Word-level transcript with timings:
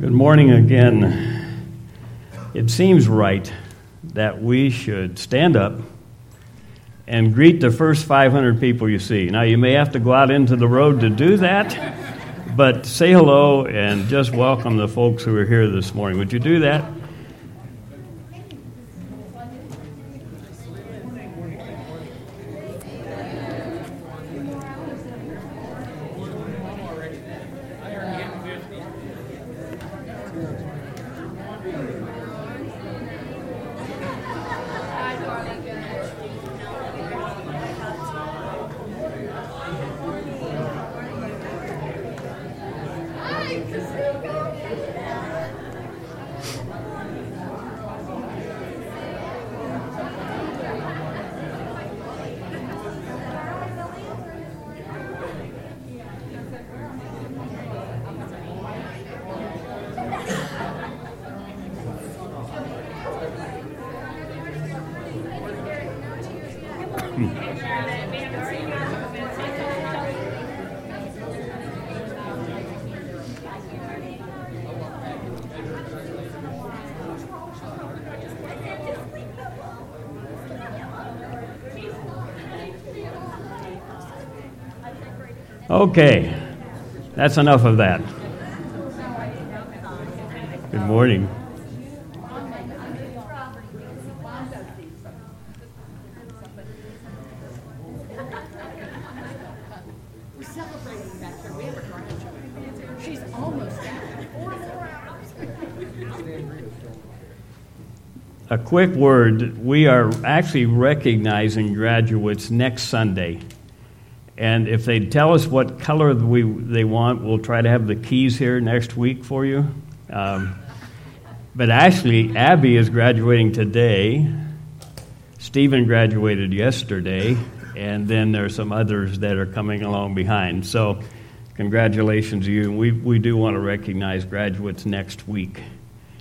Good 0.00 0.12
morning 0.12 0.50
again. 0.50 1.70
It 2.52 2.68
seems 2.68 3.06
right 3.06 3.50
that 4.02 4.42
we 4.42 4.70
should 4.70 5.20
stand 5.20 5.56
up 5.56 5.78
and 7.06 7.32
greet 7.32 7.60
the 7.60 7.70
first 7.70 8.04
500 8.04 8.58
people 8.58 8.88
you 8.88 8.98
see. 8.98 9.26
Now, 9.26 9.42
you 9.42 9.56
may 9.56 9.72
have 9.74 9.92
to 9.92 10.00
go 10.00 10.12
out 10.12 10.32
into 10.32 10.56
the 10.56 10.66
road 10.66 11.00
to 11.00 11.10
do 11.10 11.36
that, 11.36 12.56
but 12.56 12.86
say 12.86 13.12
hello 13.12 13.66
and 13.66 14.08
just 14.08 14.32
welcome 14.32 14.78
the 14.78 14.88
folks 14.88 15.22
who 15.22 15.36
are 15.36 15.46
here 15.46 15.70
this 15.70 15.94
morning. 15.94 16.18
Would 16.18 16.32
you 16.32 16.40
do 16.40 16.58
that? 16.60 16.84
Okay, 85.74 86.32
that's 87.16 87.36
enough 87.36 87.64
of 87.64 87.78
that. 87.78 88.00
Good 90.70 90.82
morning. 90.82 91.28
We're 100.36 100.44
celebrating 100.44 101.18
back 101.18 101.42
here. 101.42 101.52
We 101.54 101.64
have 101.64 101.76
a 101.76 101.80
grandchild. 101.80 103.02
She's 103.02 103.20
almost 103.34 103.82
down. 103.82 104.26
Four 104.32 104.50
more 104.50 104.86
hours. 104.86 105.34
A 108.48 108.58
quick 108.58 108.90
word 108.90 109.58
we 109.58 109.88
are 109.88 110.12
actually 110.24 110.66
recognizing 110.66 111.74
graduates 111.74 112.48
next 112.48 112.84
Sunday. 112.84 113.40
And 114.36 114.66
if 114.66 114.84
they 114.84 115.00
tell 115.00 115.34
us 115.34 115.46
what 115.46 115.78
color 115.78 116.14
we, 116.14 116.42
they 116.42 116.84
want, 116.84 117.22
we'll 117.22 117.38
try 117.38 117.62
to 117.62 117.68
have 117.68 117.86
the 117.86 117.94
keys 117.94 118.36
here 118.36 118.60
next 118.60 118.96
week 118.96 119.24
for 119.24 119.46
you. 119.46 119.66
Um, 120.10 120.56
but 121.54 121.70
actually, 121.70 122.36
Abby 122.36 122.76
is 122.76 122.90
graduating 122.90 123.52
today. 123.52 124.28
Stephen 125.38 125.86
graduated 125.86 126.52
yesterday. 126.52 127.36
And 127.76 128.08
then 128.08 128.32
there 128.32 128.44
are 128.44 128.50
some 128.50 128.72
others 128.72 129.20
that 129.20 129.36
are 129.36 129.46
coming 129.46 129.82
along 129.82 130.14
behind. 130.14 130.66
So, 130.66 131.00
congratulations 131.54 132.46
to 132.46 132.52
you. 132.52 132.72
We, 132.72 132.92
we 132.92 133.18
do 133.18 133.36
want 133.36 133.54
to 133.54 133.60
recognize 133.60 134.24
graduates 134.24 134.86
next 134.86 135.28
week. 135.28 135.60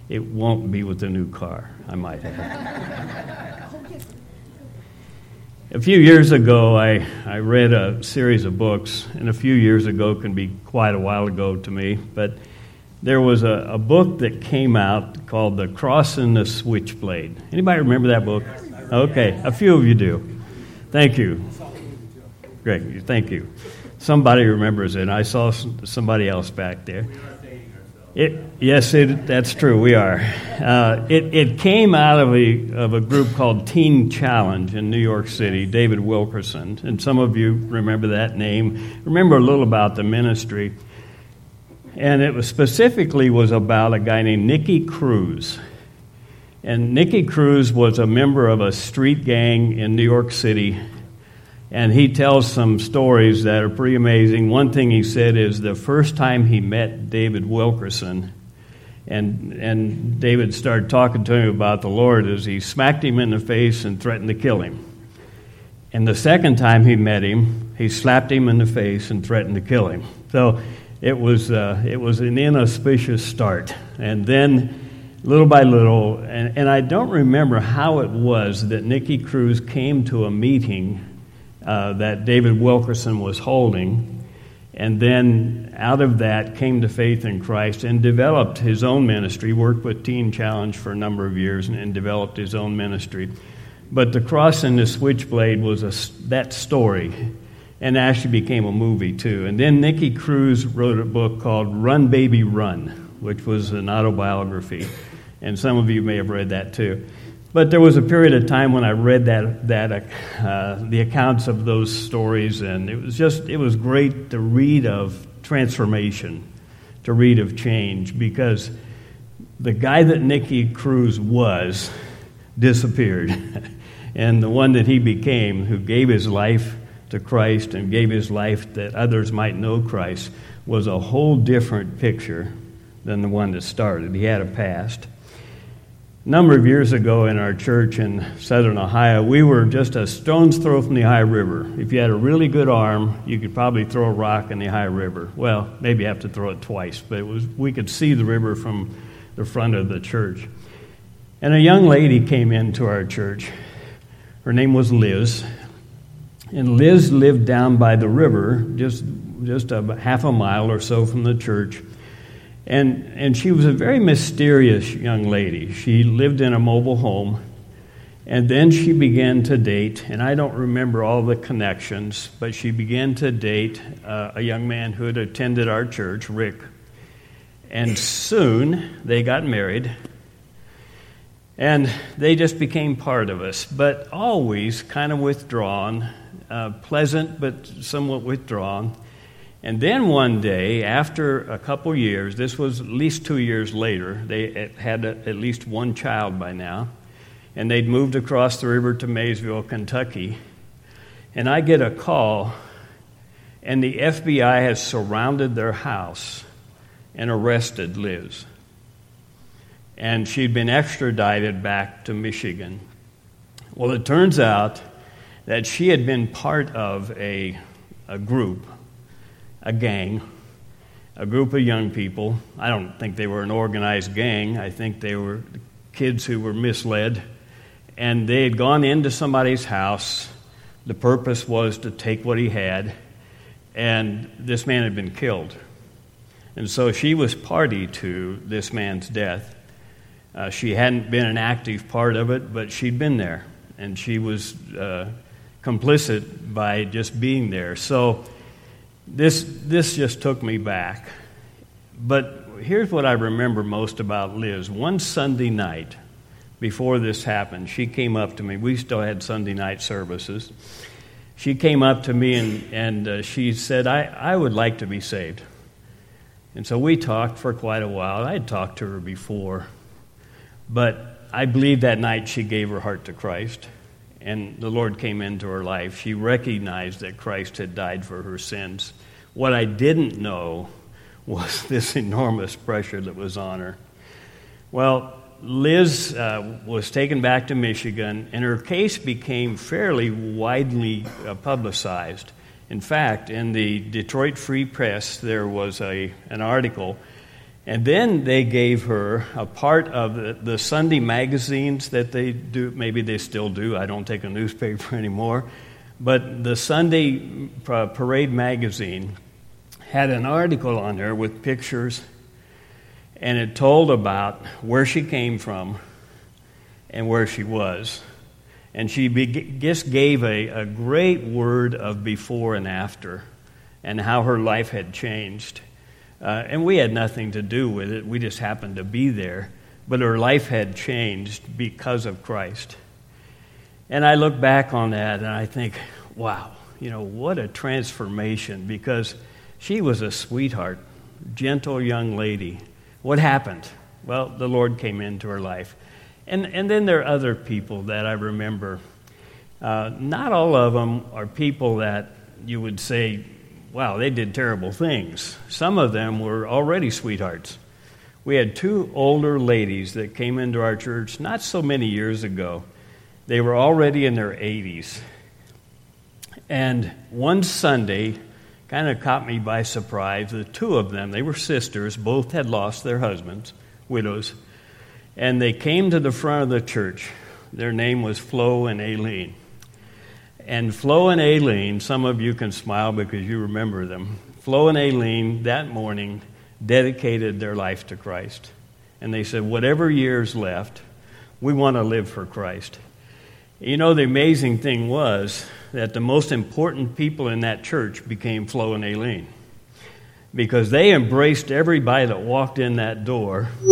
It 0.09 0.23
won't 0.23 0.71
be 0.71 0.83
with 0.83 1.01
a 1.03 1.09
new 1.09 1.29
car, 1.29 1.69
I 1.87 1.95
might 1.95 2.23
add. 2.23 3.29
A 5.75 5.81
few 5.81 5.97
years 5.97 6.31
ago, 6.31 6.77
I, 6.77 7.03
I 7.25 7.39
read 7.39 7.73
a 7.73 8.03
series 8.03 8.45
of 8.45 8.59
books, 8.59 9.07
and 9.15 9.27
a 9.27 9.33
few 9.33 9.55
years 9.55 9.87
ago 9.87 10.13
can 10.13 10.35
be 10.35 10.51
quite 10.65 10.93
a 10.93 10.99
while 10.99 11.25
ago 11.25 11.55
to 11.55 11.71
me, 11.71 11.95
but 11.95 12.37
there 13.01 13.19
was 13.19 13.41
a, 13.41 13.69
a 13.71 13.79
book 13.79 14.19
that 14.19 14.39
came 14.39 14.75
out 14.75 15.25
called 15.25 15.57
The 15.57 15.67
Cross 15.67 16.19
and 16.19 16.37
the 16.37 16.45
Switchblade. 16.45 17.35
Anybody 17.51 17.79
remember 17.79 18.09
that 18.09 18.23
book? 18.23 18.43
Okay, 18.91 19.41
a 19.43 19.51
few 19.51 19.73
of 19.73 19.83
you 19.83 19.95
do. 19.95 20.39
Thank 20.91 21.17
you. 21.17 21.43
Great, 22.63 23.01
thank 23.07 23.31
you. 23.31 23.51
Somebody 23.97 24.45
remembers 24.45 24.95
it. 24.95 25.09
I 25.09 25.23
saw 25.23 25.49
somebody 25.49 26.29
else 26.29 26.51
back 26.51 26.85
there. 26.85 27.07
It, 28.15 28.45
yes, 28.59 28.93
it, 28.93 29.25
that's 29.25 29.55
true. 29.55 29.81
We 29.81 29.95
are. 29.95 30.19
Uh, 30.19 31.07
it, 31.09 31.33
it 31.33 31.57
came 31.57 31.95
out 31.95 32.19
of 32.19 32.35
a, 32.35 32.71
of 32.73 32.93
a 32.93 33.01
group 33.01 33.33
called 33.33 33.65
Teen 33.65 34.11
Challenge 34.11 34.75
in 34.75 34.91
New 34.91 34.99
York 34.99 35.27
City, 35.27 35.65
David 35.65 35.99
Wilkerson. 35.99 36.79
And 36.83 37.01
some 37.01 37.17
of 37.17 37.35
you 37.35 37.53
remember 37.53 38.09
that 38.09 38.37
name. 38.37 39.01
Remember 39.03 39.37
a 39.37 39.39
little 39.39 39.63
about 39.63 39.95
the 39.95 40.03
ministry. 40.03 40.75
And 41.95 42.21
it 42.21 42.35
was 42.35 42.47
specifically 42.47 43.31
was 43.31 43.51
about 43.51 43.95
a 43.95 43.99
guy 43.99 44.21
named 44.21 44.45
Nicky 44.45 44.85
Cruz. 44.85 45.57
And 46.63 46.93
Nicky 46.93 47.23
Cruz 47.23 47.73
was 47.73 47.97
a 47.97 48.05
member 48.05 48.47
of 48.47 48.61
a 48.61 48.71
street 48.71 49.25
gang 49.25 49.79
in 49.79 49.95
New 49.95 50.03
York 50.03 50.31
City 50.31 50.79
and 51.73 51.91
he 51.91 52.13
tells 52.13 52.49
some 52.49 52.77
stories 52.77 53.45
that 53.45 53.63
are 53.63 53.69
pretty 53.69 53.95
amazing. 53.95 54.47
One 54.47 54.71
thing 54.71 54.91
he 54.91 55.01
said 55.01 55.35
is 55.35 55.59
the 55.59 55.73
first 55.73 56.15
time 56.15 56.45
he 56.45 56.61
met 56.61 57.09
David 57.09 57.47
Wilkerson, 57.47 58.31
and, 59.07 59.53
and 59.53 60.19
David 60.19 60.53
started 60.53 60.91
talking 60.91 61.23
to 61.23 61.33
him 61.33 61.49
about 61.49 61.81
the 61.81 61.89
Lord, 61.89 62.27
is 62.27 62.45
he 62.45 62.59
smacked 62.59 63.03
him 63.03 63.17
in 63.17 63.31
the 63.31 63.39
face 63.39 63.85
and 63.85 63.99
threatened 63.99 64.27
to 64.27 64.35
kill 64.35 64.61
him. 64.61 64.85
And 65.91 66.07
the 66.07 66.13
second 66.13 66.57
time 66.57 66.85
he 66.85 66.95
met 66.95 67.23
him, 67.23 67.73
he 67.75 67.89
slapped 67.89 68.31
him 68.31 68.49
in 68.49 68.59
the 68.59 68.67
face 68.67 69.09
and 69.09 69.25
threatened 69.25 69.55
to 69.55 69.61
kill 69.61 69.87
him. 69.87 70.03
So 70.31 70.61
it 71.01 71.19
was, 71.19 71.49
uh, 71.49 71.83
it 71.87 71.97
was 71.97 72.19
an 72.19 72.37
inauspicious 72.37 73.25
start. 73.25 73.73
And 73.97 74.27
then, 74.27 75.19
little 75.23 75.47
by 75.47 75.63
little, 75.63 76.19
and, 76.19 76.55
and 76.55 76.69
I 76.69 76.81
don't 76.81 77.09
remember 77.09 77.59
how 77.59 78.01
it 78.01 78.11
was 78.11 78.67
that 78.69 78.83
Nicky 78.83 79.17
Cruz 79.17 79.59
came 79.59 80.05
to 80.05 80.25
a 80.25 80.31
meeting 80.31 81.09
uh, 81.65 81.93
that 81.93 82.25
David 82.25 82.59
Wilkerson 82.59 83.19
was 83.19 83.39
holding. 83.39 84.25
And 84.73 84.99
then 84.99 85.75
out 85.77 86.01
of 86.01 86.17
that 86.19 86.55
came 86.55 86.81
to 86.81 86.89
faith 86.89 87.25
in 87.25 87.41
Christ 87.41 87.83
and 87.83 88.01
developed 88.01 88.57
his 88.57 88.83
own 88.83 89.05
ministry, 89.05 89.53
worked 89.53 89.83
with 89.83 90.03
Teen 90.03 90.31
Challenge 90.31 90.75
for 90.75 90.91
a 90.91 90.95
number 90.95 91.25
of 91.25 91.37
years 91.37 91.69
and, 91.69 91.77
and 91.77 91.93
developed 91.93 92.37
his 92.37 92.55
own 92.55 92.75
ministry. 92.75 93.31
But 93.91 94.13
The 94.13 94.21
Cross 94.21 94.63
and 94.63 94.79
the 94.79 94.87
Switchblade 94.87 95.61
was 95.61 95.83
a, 95.83 95.91
that 96.29 96.53
story 96.53 97.13
and 97.79 97.97
actually 97.97 98.31
became 98.31 98.65
a 98.65 98.71
movie 98.71 99.15
too. 99.15 99.45
And 99.45 99.59
then 99.59 99.81
Nicky 99.81 100.15
Cruz 100.15 100.65
wrote 100.65 100.99
a 100.99 101.05
book 101.05 101.41
called 101.41 101.75
Run 101.75 102.07
Baby 102.07 102.43
Run, 102.43 102.87
which 103.19 103.45
was 103.45 103.71
an 103.71 103.89
autobiography. 103.89 104.87
And 105.41 105.59
some 105.59 105.77
of 105.77 105.89
you 105.89 106.01
may 106.01 106.15
have 106.15 106.29
read 106.29 106.49
that 106.49 106.73
too. 106.73 107.05
But 107.53 107.69
there 107.69 107.79
was 107.79 107.97
a 107.97 108.01
period 108.01 108.33
of 108.33 108.47
time 108.47 108.73
when 108.73 108.83
I 108.83 108.91
read 108.91 109.25
that, 109.25 109.67
that 109.67 110.03
uh, 110.39 110.79
the 110.81 111.01
accounts 111.01 111.47
of 111.47 111.65
those 111.65 111.95
stories, 111.95 112.61
and 112.61 112.89
it 112.89 112.95
was 112.95 113.15
just, 113.15 113.47
it 113.47 113.57
was 113.57 113.75
great 113.75 114.31
to 114.31 114.39
read 114.39 114.87
of 114.87 115.27
transformation, 115.43 116.51
to 117.03 117.13
read 117.13 117.37
of 117.37 117.55
change, 117.55 118.17
because 118.17 118.71
the 119.59 119.71
guy 119.71 120.01
that 120.01 120.19
Nicky 120.19 120.73
Cruz 120.73 121.19
was 121.19 121.91
disappeared. 122.57 123.31
and 124.15 124.41
the 124.41 124.49
one 124.49 124.73
that 124.73 124.87
he 124.87 124.97
became, 124.97 125.65
who 125.65 125.77
gave 125.77 126.09
his 126.09 126.27
life 126.27 126.75
to 127.09 127.19
Christ 127.19 127.75
and 127.75 127.91
gave 127.91 128.09
his 128.09 128.31
life 128.31 128.73
that 128.73 128.95
others 128.95 129.31
might 129.31 129.55
know 129.55 129.79
Christ, 129.79 130.31
was 130.65 130.87
a 130.87 130.97
whole 130.97 131.35
different 131.35 131.99
picture 131.99 132.51
than 133.05 133.21
the 133.21 133.27
one 133.27 133.51
that 133.51 133.61
started. 133.61 134.15
He 134.15 134.23
had 134.23 134.41
a 134.41 134.45
past. 134.45 135.07
A 136.25 136.29
number 136.29 136.57
of 136.57 136.65
years 136.65 136.93
ago 136.93 137.25
in 137.25 137.37
our 137.37 137.53
church 137.53 137.99
in 137.99 138.25
southern 138.39 138.77
Ohio, 138.77 139.21
we 139.21 139.43
were 139.43 139.65
just 139.65 139.97
a 139.97 140.07
stone's 140.07 140.57
throw 140.57 140.81
from 140.81 140.93
the 140.93 141.03
Ohio 141.03 141.25
River. 141.25 141.69
If 141.77 141.91
you 141.91 141.99
had 141.99 142.11
a 142.11 142.15
really 142.15 142.47
good 142.47 142.69
arm, 142.69 143.21
you 143.25 143.39
could 143.39 143.53
probably 143.53 143.83
throw 143.83 144.05
a 144.05 144.13
rock 144.13 144.49
in 144.49 144.57
the 144.57 144.69
Ohio 144.69 144.89
River. 144.89 145.33
Well, 145.35 145.69
maybe 145.81 146.03
you 146.03 146.07
have 146.07 146.21
to 146.21 146.29
throw 146.29 146.51
it 146.51 146.61
twice, 146.61 147.01
but 147.01 147.19
it 147.19 147.27
was, 147.27 147.45
we 147.45 147.73
could 147.73 147.89
see 147.89 148.13
the 148.13 148.23
river 148.23 148.55
from 148.55 148.95
the 149.35 149.43
front 149.43 149.75
of 149.75 149.89
the 149.89 149.99
church. 149.99 150.47
And 151.41 151.53
a 151.53 151.59
young 151.59 151.87
lady 151.87 152.25
came 152.25 152.53
into 152.53 152.85
our 152.85 153.03
church. 153.03 153.51
Her 154.45 154.53
name 154.53 154.73
was 154.73 154.93
Liz. 154.93 155.43
And 156.53 156.77
Liz 156.77 157.11
lived 157.11 157.43
down 157.43 157.75
by 157.75 157.97
the 157.97 158.07
river, 158.07 158.65
just, 158.77 159.03
just 159.43 159.73
a 159.73 159.97
half 159.97 160.23
a 160.23 160.31
mile 160.31 160.71
or 160.71 160.79
so 160.79 161.05
from 161.05 161.25
the 161.25 161.35
church. 161.35 161.81
And, 162.65 163.11
and 163.15 163.35
she 163.35 163.51
was 163.51 163.65
a 163.65 163.73
very 163.73 163.99
mysterious 163.99 164.93
young 164.93 165.23
lady. 165.23 165.73
She 165.73 166.03
lived 166.03 166.39
in 166.41 166.53
a 166.53 166.59
mobile 166.59 166.97
home. 166.97 167.43
And 168.25 168.47
then 168.47 168.71
she 168.71 168.93
began 168.93 169.43
to 169.43 169.57
date, 169.57 170.05
and 170.07 170.23
I 170.23 170.35
don't 170.35 170.53
remember 170.53 171.03
all 171.03 171.23
the 171.23 171.35
connections, 171.35 172.29
but 172.39 172.55
she 172.55 172.71
began 172.71 173.15
to 173.15 173.31
date 173.31 173.81
uh, 174.05 174.31
a 174.35 174.41
young 174.41 174.65
man 174.65 174.93
who 174.93 175.03
had 175.03 175.17
attended 175.17 175.67
our 175.67 175.83
church, 175.85 176.29
Rick. 176.29 176.55
And 177.69 177.99
soon 177.99 179.01
they 179.03 179.23
got 179.23 179.43
married, 179.43 179.91
and 181.57 181.91
they 182.17 182.37
just 182.37 182.59
became 182.59 182.95
part 182.95 183.29
of 183.29 183.41
us, 183.41 183.65
but 183.65 184.07
always 184.13 184.83
kind 184.83 185.11
of 185.11 185.19
withdrawn, 185.19 186.09
uh, 186.49 186.71
pleasant 186.81 187.41
but 187.41 187.67
somewhat 187.67 188.21
withdrawn. 188.21 188.95
And 189.65 189.79
then 189.79 190.09
one 190.09 190.41
day, 190.41 190.83
after 190.83 191.49
a 191.49 191.57
couple 191.57 191.95
years, 191.95 192.35
this 192.35 192.59
was 192.59 192.81
at 192.81 192.87
least 192.87 193.25
two 193.25 193.37
years 193.37 193.73
later, 193.73 194.21
they 194.25 194.69
had 194.77 195.05
at 195.05 195.35
least 195.37 195.65
one 195.65 195.95
child 195.95 196.37
by 196.37 196.51
now, 196.51 196.89
and 197.55 197.71
they'd 197.71 197.87
moved 197.87 198.15
across 198.15 198.59
the 198.59 198.67
river 198.67 198.93
to 198.95 199.07
Maysville, 199.07 199.63
Kentucky. 199.63 200.37
And 201.33 201.49
I 201.49 201.61
get 201.61 201.81
a 201.81 201.91
call, 201.91 202.51
and 203.61 203.81
the 203.81 203.99
FBI 203.99 204.63
has 204.63 204.85
surrounded 204.85 205.55
their 205.55 205.71
house 205.71 206.43
and 207.15 207.31
arrested 207.31 207.95
Liz. 207.95 208.43
And 209.97 210.27
she'd 210.27 210.53
been 210.53 210.69
extradited 210.69 211.63
back 211.63 212.03
to 212.05 212.13
Michigan. 212.13 212.81
Well, 213.75 213.91
it 213.91 214.05
turns 214.05 214.41
out 214.41 214.81
that 215.45 215.65
she 215.65 215.87
had 215.87 216.05
been 216.05 216.27
part 216.27 216.75
of 216.75 217.17
a, 217.17 217.57
a 218.09 218.19
group 218.19 218.65
a 219.63 219.71
gang, 219.71 220.21
a 221.15 221.25
group 221.25 221.53
of 221.53 221.61
young 221.61 221.89
people. 221.89 222.37
I 222.59 222.69
don't 222.69 222.99
think 222.99 223.15
they 223.15 223.27
were 223.27 223.41
an 223.41 223.51
organized 223.51 224.13
gang, 224.13 224.57
I 224.57 224.69
think 224.69 224.99
they 224.99 225.15
were 225.15 225.41
kids 225.93 226.25
who 226.25 226.39
were 226.39 226.53
misled. 226.53 227.23
And 227.95 228.27
they 228.27 228.43
had 228.43 228.57
gone 228.57 228.83
into 228.83 229.11
somebody's 229.11 229.65
house. 229.65 230.27
The 230.85 230.95
purpose 230.95 231.47
was 231.47 231.77
to 231.79 231.91
take 231.91 232.25
what 232.25 232.37
he 232.37 232.49
had, 232.49 232.93
and 233.75 234.29
this 234.39 234.67
man 234.67 234.83
had 234.83 234.95
been 234.95 235.11
killed. 235.11 235.55
And 236.55 236.69
so 236.69 236.91
she 236.91 237.13
was 237.13 237.35
party 237.35 237.87
to 237.87 238.39
this 238.43 238.73
man's 238.73 239.07
death. 239.07 239.55
Uh, 240.35 240.49
she 240.49 240.73
hadn't 240.73 241.09
been 241.09 241.25
an 241.25 241.37
active 241.37 241.87
part 241.87 242.15
of 242.15 242.31
it, 242.31 242.51
but 242.51 242.71
she'd 242.71 242.97
been 242.97 243.17
there, 243.17 243.45
and 243.77 243.97
she 243.97 244.17
was 244.17 244.55
uh, 244.73 245.09
complicit 245.63 246.53
by 246.53 246.83
just 246.83 247.17
being 247.17 247.49
there. 247.51 247.75
So 247.75 248.25
this, 249.07 249.45
this 249.65 249.95
just 249.95 250.21
took 250.21 250.41
me 250.41 250.57
back. 250.57 251.09
But 251.99 252.47
here's 252.61 252.91
what 252.91 253.05
I 253.05 253.13
remember 253.13 253.63
most 253.63 253.99
about 253.99 254.35
Liz. 254.35 254.69
One 254.69 254.99
Sunday 254.99 255.49
night, 255.49 255.95
before 256.59 256.99
this 256.99 257.23
happened, 257.23 257.69
she 257.69 257.87
came 257.87 258.15
up 258.15 258.37
to 258.37 258.43
me. 258.43 258.57
We 258.57 258.77
still 258.77 259.01
had 259.01 259.21
Sunday 259.21 259.53
night 259.53 259.81
services. 259.81 260.51
She 261.35 261.55
came 261.55 261.83
up 261.83 262.03
to 262.03 262.13
me 262.13 262.35
and, 262.35 262.73
and 262.73 263.07
uh, 263.07 263.21
she 263.21 263.53
said, 263.53 263.87
I, 263.87 264.03
I 264.03 264.35
would 264.35 264.53
like 264.53 264.77
to 264.79 264.87
be 264.87 264.99
saved. 264.99 265.41
And 266.55 266.65
so 266.65 266.77
we 266.77 266.97
talked 266.97 267.39
for 267.39 267.53
quite 267.53 267.83
a 267.83 267.87
while. 267.87 268.23
I 268.23 268.33
had 268.33 268.47
talked 268.47 268.79
to 268.79 268.87
her 268.87 268.99
before, 268.99 269.67
but 270.69 271.27
I 271.33 271.45
believe 271.45 271.81
that 271.81 271.99
night 271.99 272.29
she 272.29 272.43
gave 272.43 272.69
her 272.69 272.79
heart 272.79 273.05
to 273.05 273.13
Christ 273.13 273.67
and 274.23 274.59
the 274.59 274.69
Lord 274.69 274.97
came 274.97 275.21
into 275.21 275.47
her 275.47 275.63
life. 275.63 276.01
She 276.01 276.13
recognized 276.13 277.01
that 277.01 277.17
Christ 277.17 277.57
had 277.57 277.75
died 277.75 278.05
for 278.05 278.21
her 278.23 278.37
sins. 278.37 278.93
What 279.33 279.53
I 279.53 279.65
didn't 279.65 280.17
know 280.17 280.69
was 281.25 281.63
this 281.67 281.95
enormous 281.95 282.55
pressure 282.55 283.01
that 283.01 283.15
was 283.15 283.37
on 283.37 283.59
her. 283.59 283.77
Well, 284.71 285.19
Liz 285.41 286.15
uh, 286.15 286.59
was 286.65 286.89
taken 286.89 287.21
back 287.21 287.47
to 287.47 287.55
Michigan, 287.55 288.29
and 288.31 288.43
her 288.45 288.57
case 288.57 288.97
became 288.97 289.57
fairly 289.57 290.09
widely 290.09 291.05
uh, 291.25 291.35
publicized. 291.35 292.31
In 292.69 292.79
fact, 292.79 293.29
in 293.29 293.51
the 293.51 293.79
Detroit 293.79 294.37
Free 294.37 294.65
Press, 294.65 295.17
there 295.17 295.45
was 295.45 295.81
a, 295.81 296.13
an 296.29 296.41
article 296.41 296.97
and 297.65 297.85
then 297.85 298.25
they 298.25 298.43
gave 298.43 298.85
her 298.85 299.25
a 299.35 299.45
part 299.45 299.87
of 299.87 300.15
the, 300.15 300.33
the, 300.33 300.57
Sunday 300.57 300.99
magazines 300.99 301.89
that 301.89 302.11
they 302.11 302.33
do. 302.33 302.71
Maybe 302.71 303.01
they 303.01 303.17
still 303.17 303.49
do. 303.49 303.77
I 303.77 303.85
don't 303.85 304.05
take 304.05 304.25
a 304.25 304.29
newspaper 304.29 304.95
anymore. 304.97 305.49
But 305.99 306.43
the 306.43 306.57
Sunday 306.57 307.49
uh, 307.67 307.85
Parade 307.87 308.33
magazine 308.33 309.15
had 309.91 310.09
an 310.09 310.25
article 310.25 310.77
on 310.77 310.97
her 310.97 311.15
with 311.15 311.41
pictures, 311.41 312.01
and 313.15 313.37
it 313.37 313.55
told 313.55 313.91
about 313.91 314.45
where 314.61 314.85
she 314.85 315.03
came 315.03 315.37
from 315.37 315.79
and 316.89 317.07
where 317.07 317.27
she 317.27 317.43
was. 317.43 318.01
And 318.73 318.91
she 318.91 319.07
be- 319.07 319.57
just 319.59 319.89
gave 319.89 320.23
a, 320.23 320.47
a 320.49 320.65
great 320.65 321.23
word 321.23 321.75
of 321.75 322.03
before 322.03 322.55
and 322.55 322.67
after 322.67 323.23
and 323.83 324.01
how 324.01 324.23
her 324.23 324.39
life 324.39 324.69
had 324.69 324.93
changed. 324.93 325.61
Uh, 326.23 326.45
and 326.47 326.63
we 326.63 326.77
had 326.77 326.93
nothing 326.93 327.31
to 327.31 327.41
do 327.41 327.69
with 327.69 327.91
it. 327.91 328.07
We 328.07 328.17
just 328.17 328.39
happened 328.39 328.77
to 328.77 328.85
be 328.85 329.09
there. 329.09 329.51
But 329.87 329.99
her 329.99 330.17
life 330.17 330.47
had 330.47 330.77
changed 330.77 331.57
because 331.57 332.05
of 332.05 332.23
Christ. 332.23 332.77
And 333.89 334.05
I 334.05 334.15
look 334.15 334.39
back 334.39 334.73
on 334.73 334.91
that 334.91 335.19
and 335.19 335.27
I 335.27 335.45
think, 335.45 335.73
wow, 336.15 336.51
you 336.79 336.89
know, 336.89 337.01
what 337.01 337.37
a 337.37 337.49
transformation 337.49 338.65
because 338.65 339.15
she 339.59 339.81
was 339.81 340.01
a 340.01 340.11
sweetheart, 340.11 340.79
gentle 341.35 341.81
young 341.81 342.15
lady. 342.15 342.59
What 343.01 343.19
happened? 343.19 343.67
Well, 344.05 344.29
the 344.29 344.47
Lord 344.47 344.77
came 344.77 345.01
into 345.01 345.27
her 345.27 345.41
life. 345.41 345.75
And, 346.25 346.45
and 346.45 346.69
then 346.69 346.85
there 346.85 346.99
are 346.99 347.05
other 347.05 347.35
people 347.35 347.83
that 347.83 348.05
I 348.05 348.13
remember. 348.13 348.79
Uh, 349.61 349.91
not 349.99 350.31
all 350.31 350.55
of 350.55 350.71
them 350.71 351.05
are 351.11 351.27
people 351.27 351.77
that 351.77 352.11
you 352.45 352.61
would 352.61 352.79
say 352.79 353.25
wow, 353.73 353.97
they 353.97 354.11
did 354.11 354.33
terrible 354.33 354.71
things. 354.71 355.35
Some 355.49 355.77
of 355.77 355.91
them 355.91 356.19
were 356.19 356.47
already 356.47 356.91
sweethearts. 356.91 357.57
We 358.23 358.35
had 358.35 358.55
two 358.55 358.89
older 358.93 359.39
ladies 359.39 359.95
that 359.95 360.15
came 360.15 360.39
into 360.39 360.61
our 360.61 360.77
church 360.77 361.19
not 361.19 361.41
so 361.41 361.61
many 361.61 361.87
years 361.87 362.23
ago. 362.23 362.63
They 363.27 363.41
were 363.41 363.57
already 363.57 364.05
in 364.05 364.13
their 364.13 364.31
80s. 364.31 365.01
And 366.47 366.93
one 367.09 367.43
Sunday 367.43 368.19
kind 368.67 368.87
of 368.87 369.01
caught 369.01 369.25
me 369.25 369.39
by 369.39 369.63
surprise. 369.63 370.31
The 370.31 370.43
two 370.43 370.77
of 370.77 370.91
them, 370.91 371.11
they 371.11 371.21
were 371.21 371.33
sisters, 371.33 371.97
both 371.97 372.31
had 372.31 372.49
lost 372.49 372.83
their 372.83 372.99
husbands, 372.99 373.53
widows, 373.89 374.33
and 375.17 375.41
they 375.41 375.53
came 375.53 375.89
to 375.89 375.99
the 375.99 376.11
front 376.11 376.43
of 376.43 376.49
the 376.49 376.61
church. 376.61 377.09
Their 377.51 377.71
name 377.71 378.03
was 378.03 378.19
Flo 378.19 378.67
and 378.67 378.79
Aileen. 378.79 379.35
And 380.45 380.75
Flo 380.75 381.09
and 381.09 381.21
Aileen, 381.21 381.79
some 381.79 382.03
of 382.03 382.19
you 382.19 382.33
can 382.33 382.51
smile 382.51 382.91
because 382.91 383.25
you 383.25 383.39
remember 383.39 383.85
them. 383.85 384.19
Flo 384.41 384.67
and 384.67 384.77
Aileen 384.77 385.43
that 385.43 385.69
morning 385.69 386.21
dedicated 386.65 387.39
their 387.39 387.55
life 387.55 387.87
to 387.87 387.95
Christ. 387.95 388.51
And 388.99 389.13
they 389.13 389.23
said, 389.23 389.43
whatever 389.43 389.89
years 389.89 390.35
left, 390.35 390.81
we 391.39 391.53
want 391.53 391.77
to 391.77 391.83
live 391.83 392.09
for 392.09 392.25
Christ. 392.25 392.77
You 393.61 393.77
know, 393.77 393.93
the 393.93 394.03
amazing 394.03 394.57
thing 394.57 394.89
was 394.89 395.45
that 395.71 395.93
the 395.93 396.01
most 396.01 396.33
important 396.33 396.97
people 396.97 397.29
in 397.29 397.39
that 397.41 397.63
church 397.63 398.05
became 398.07 398.45
Flo 398.45 398.73
and 398.73 398.83
Aileen 398.83 399.27
because 400.35 400.69
they 400.71 400.91
embraced 400.91 401.51
everybody 401.51 402.07
that 402.07 402.21
walked 402.21 402.59
in 402.59 402.75
that 402.77 403.05
door. 403.05 403.47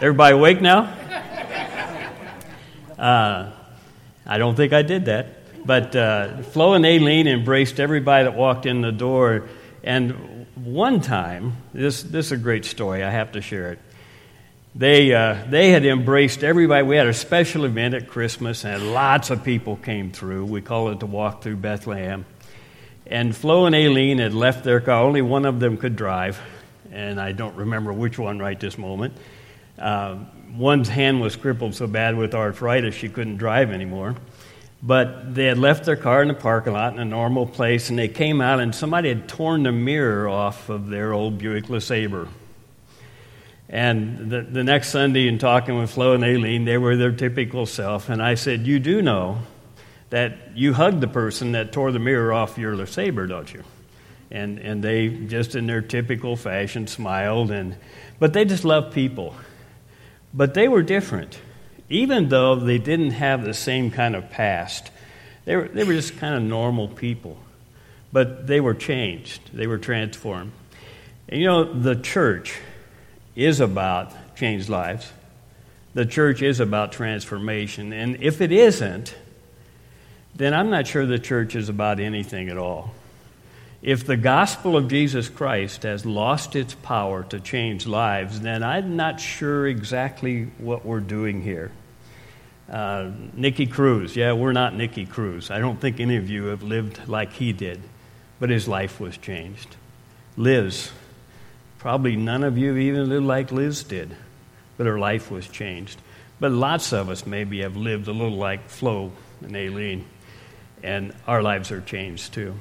Everybody 0.00 0.34
awake 0.34 0.60
now? 0.60 0.92
Uh, 3.04 3.50
I 4.24 4.38
don't 4.38 4.54
think 4.54 4.72
I 4.72 4.80
did 4.80 5.04
that. 5.04 5.66
But 5.66 5.94
uh, 5.94 6.38
Flo 6.42 6.72
and 6.72 6.86
Aileen 6.86 7.26
embraced 7.26 7.78
everybody 7.78 8.24
that 8.24 8.34
walked 8.34 8.64
in 8.64 8.80
the 8.80 8.92
door. 8.92 9.46
And 9.82 10.46
one 10.54 11.02
time, 11.02 11.58
this, 11.74 12.02
this 12.02 12.26
is 12.26 12.32
a 12.32 12.38
great 12.38 12.64
story, 12.64 13.04
I 13.04 13.10
have 13.10 13.32
to 13.32 13.42
share 13.42 13.72
it. 13.72 13.78
They, 14.74 15.12
uh, 15.12 15.36
they 15.50 15.68
had 15.68 15.84
embraced 15.84 16.42
everybody. 16.42 16.82
We 16.82 16.96
had 16.96 17.06
a 17.06 17.12
special 17.12 17.66
event 17.66 17.92
at 17.92 18.08
Christmas, 18.08 18.64
and 18.64 18.94
lots 18.94 19.28
of 19.28 19.44
people 19.44 19.76
came 19.76 20.10
through. 20.10 20.46
We 20.46 20.62
call 20.62 20.88
it 20.88 20.98
the 20.98 21.06
Walk 21.06 21.42
Through 21.42 21.56
Bethlehem. 21.56 22.24
And 23.06 23.36
Flo 23.36 23.66
and 23.66 23.74
Aileen 23.74 24.16
had 24.16 24.32
left 24.32 24.64
their 24.64 24.80
car. 24.80 25.04
Only 25.04 25.20
one 25.20 25.44
of 25.44 25.60
them 25.60 25.76
could 25.76 25.94
drive, 25.94 26.40
and 26.90 27.20
I 27.20 27.32
don't 27.32 27.54
remember 27.54 27.92
which 27.92 28.18
one 28.18 28.38
right 28.38 28.58
this 28.58 28.78
moment. 28.78 29.12
Uh, 29.78 30.24
one's 30.56 30.88
hand 30.88 31.20
was 31.20 31.36
crippled 31.36 31.74
so 31.74 31.86
bad 31.86 32.16
with 32.16 32.34
arthritis 32.34 32.94
she 32.94 33.08
couldn't 33.08 33.36
drive 33.36 33.70
anymore. 33.70 34.14
But 34.82 35.34
they 35.34 35.46
had 35.46 35.58
left 35.58 35.86
their 35.86 35.96
car 35.96 36.20
in 36.20 36.28
the 36.28 36.34
parking 36.34 36.74
lot 36.74 36.92
in 36.92 36.98
a 36.98 37.04
normal 37.04 37.46
place, 37.46 37.88
and 37.88 37.98
they 37.98 38.08
came 38.08 38.42
out, 38.42 38.60
and 38.60 38.74
somebody 38.74 39.08
had 39.08 39.26
torn 39.28 39.62
the 39.62 39.72
mirror 39.72 40.28
off 40.28 40.68
of 40.68 40.88
their 40.88 41.12
old 41.12 41.38
Buick 41.38 41.66
LeSabre. 41.66 42.28
And 43.70 44.30
the, 44.30 44.42
the 44.42 44.62
next 44.62 44.90
Sunday, 44.90 45.26
in 45.26 45.38
talking 45.38 45.78
with 45.78 45.90
Flo 45.90 46.12
and 46.12 46.22
Aileen, 46.22 46.66
they 46.66 46.76
were 46.76 46.96
their 46.96 47.12
typical 47.12 47.64
self. 47.64 48.10
And 48.10 48.22
I 48.22 48.34
said, 48.34 48.66
You 48.66 48.78
do 48.78 49.00
know 49.00 49.38
that 50.10 50.54
you 50.54 50.74
hugged 50.74 51.00
the 51.00 51.08
person 51.08 51.52
that 51.52 51.72
tore 51.72 51.90
the 51.90 51.98
mirror 51.98 52.32
off 52.32 52.58
your 52.58 52.76
LeSabre, 52.76 53.26
don't 53.26 53.52
you? 53.52 53.64
And, 54.30 54.58
and 54.58 54.84
they 54.84 55.08
just 55.08 55.54
in 55.54 55.66
their 55.66 55.80
typical 55.80 56.36
fashion 56.36 56.86
smiled 56.86 57.50
and 57.50 57.76
but 58.18 58.32
they 58.32 58.44
just 58.44 58.64
love 58.64 58.92
people. 58.92 59.34
But 60.34 60.54
they 60.54 60.66
were 60.66 60.82
different. 60.82 61.40
Even 61.88 62.28
though 62.28 62.56
they 62.56 62.78
didn't 62.78 63.12
have 63.12 63.44
the 63.44 63.54
same 63.54 63.90
kind 63.90 64.16
of 64.16 64.30
past. 64.30 64.90
They 65.44 65.54
were, 65.54 65.68
they 65.68 65.84
were 65.84 65.92
just 65.92 66.16
kind 66.16 66.34
of 66.34 66.42
normal 66.42 66.88
people. 66.88 67.38
But 68.12 68.46
they 68.46 68.60
were 68.60 68.74
changed. 68.74 69.50
They 69.54 69.66
were 69.66 69.78
transformed. 69.78 70.52
And 71.28 71.40
you 71.40 71.46
know, 71.46 71.64
the 71.64 71.94
church 71.94 72.58
is 73.36 73.60
about 73.60 74.12
changed 74.36 74.68
lives. 74.68 75.12
The 75.94 76.06
church 76.06 76.42
is 76.42 76.58
about 76.58 76.92
transformation. 76.92 77.92
And 77.92 78.20
if 78.20 78.40
it 78.40 78.50
isn't, 78.50 79.14
then 80.34 80.52
I'm 80.52 80.70
not 80.70 80.86
sure 80.88 81.06
the 81.06 81.18
church 81.18 81.54
is 81.54 81.68
about 81.68 82.00
anything 82.00 82.48
at 82.48 82.58
all. 82.58 82.92
If 83.84 84.06
the 84.06 84.16
gospel 84.16 84.78
of 84.78 84.88
Jesus 84.88 85.28
Christ 85.28 85.82
has 85.82 86.06
lost 86.06 86.56
its 86.56 86.74
power 86.74 87.22
to 87.24 87.38
change 87.38 87.86
lives, 87.86 88.40
then 88.40 88.62
I'm 88.62 88.96
not 88.96 89.20
sure 89.20 89.66
exactly 89.66 90.44
what 90.56 90.86
we're 90.86 91.00
doing 91.00 91.42
here. 91.42 91.70
Uh, 92.66 93.10
Nicky 93.34 93.66
Cruz, 93.66 94.16
yeah, 94.16 94.32
we're 94.32 94.54
not 94.54 94.74
Nicky 94.74 95.04
Cruz. 95.04 95.50
I 95.50 95.58
don't 95.58 95.78
think 95.78 96.00
any 96.00 96.16
of 96.16 96.30
you 96.30 96.46
have 96.46 96.62
lived 96.62 97.06
like 97.08 97.34
he 97.34 97.52
did, 97.52 97.78
but 98.40 98.48
his 98.48 98.66
life 98.66 99.00
was 99.00 99.18
changed. 99.18 99.76
Liz, 100.38 100.90
probably 101.76 102.16
none 102.16 102.42
of 102.42 102.56
you 102.56 102.68
have 102.68 102.78
even 102.78 103.10
lived 103.10 103.26
like 103.26 103.52
Liz 103.52 103.82
did, 103.82 104.16
but 104.78 104.86
her 104.86 104.98
life 104.98 105.30
was 105.30 105.46
changed. 105.46 106.00
But 106.40 106.52
lots 106.52 106.94
of 106.94 107.10
us 107.10 107.26
maybe 107.26 107.60
have 107.60 107.76
lived 107.76 108.08
a 108.08 108.12
little 108.12 108.38
like 108.38 108.70
Flo 108.70 109.12
and 109.42 109.54
Aileen 109.54 110.06
and 110.82 111.14
our 111.26 111.42
lives 111.42 111.70
are 111.70 111.82
changed 111.82 112.32
too. 112.32 112.54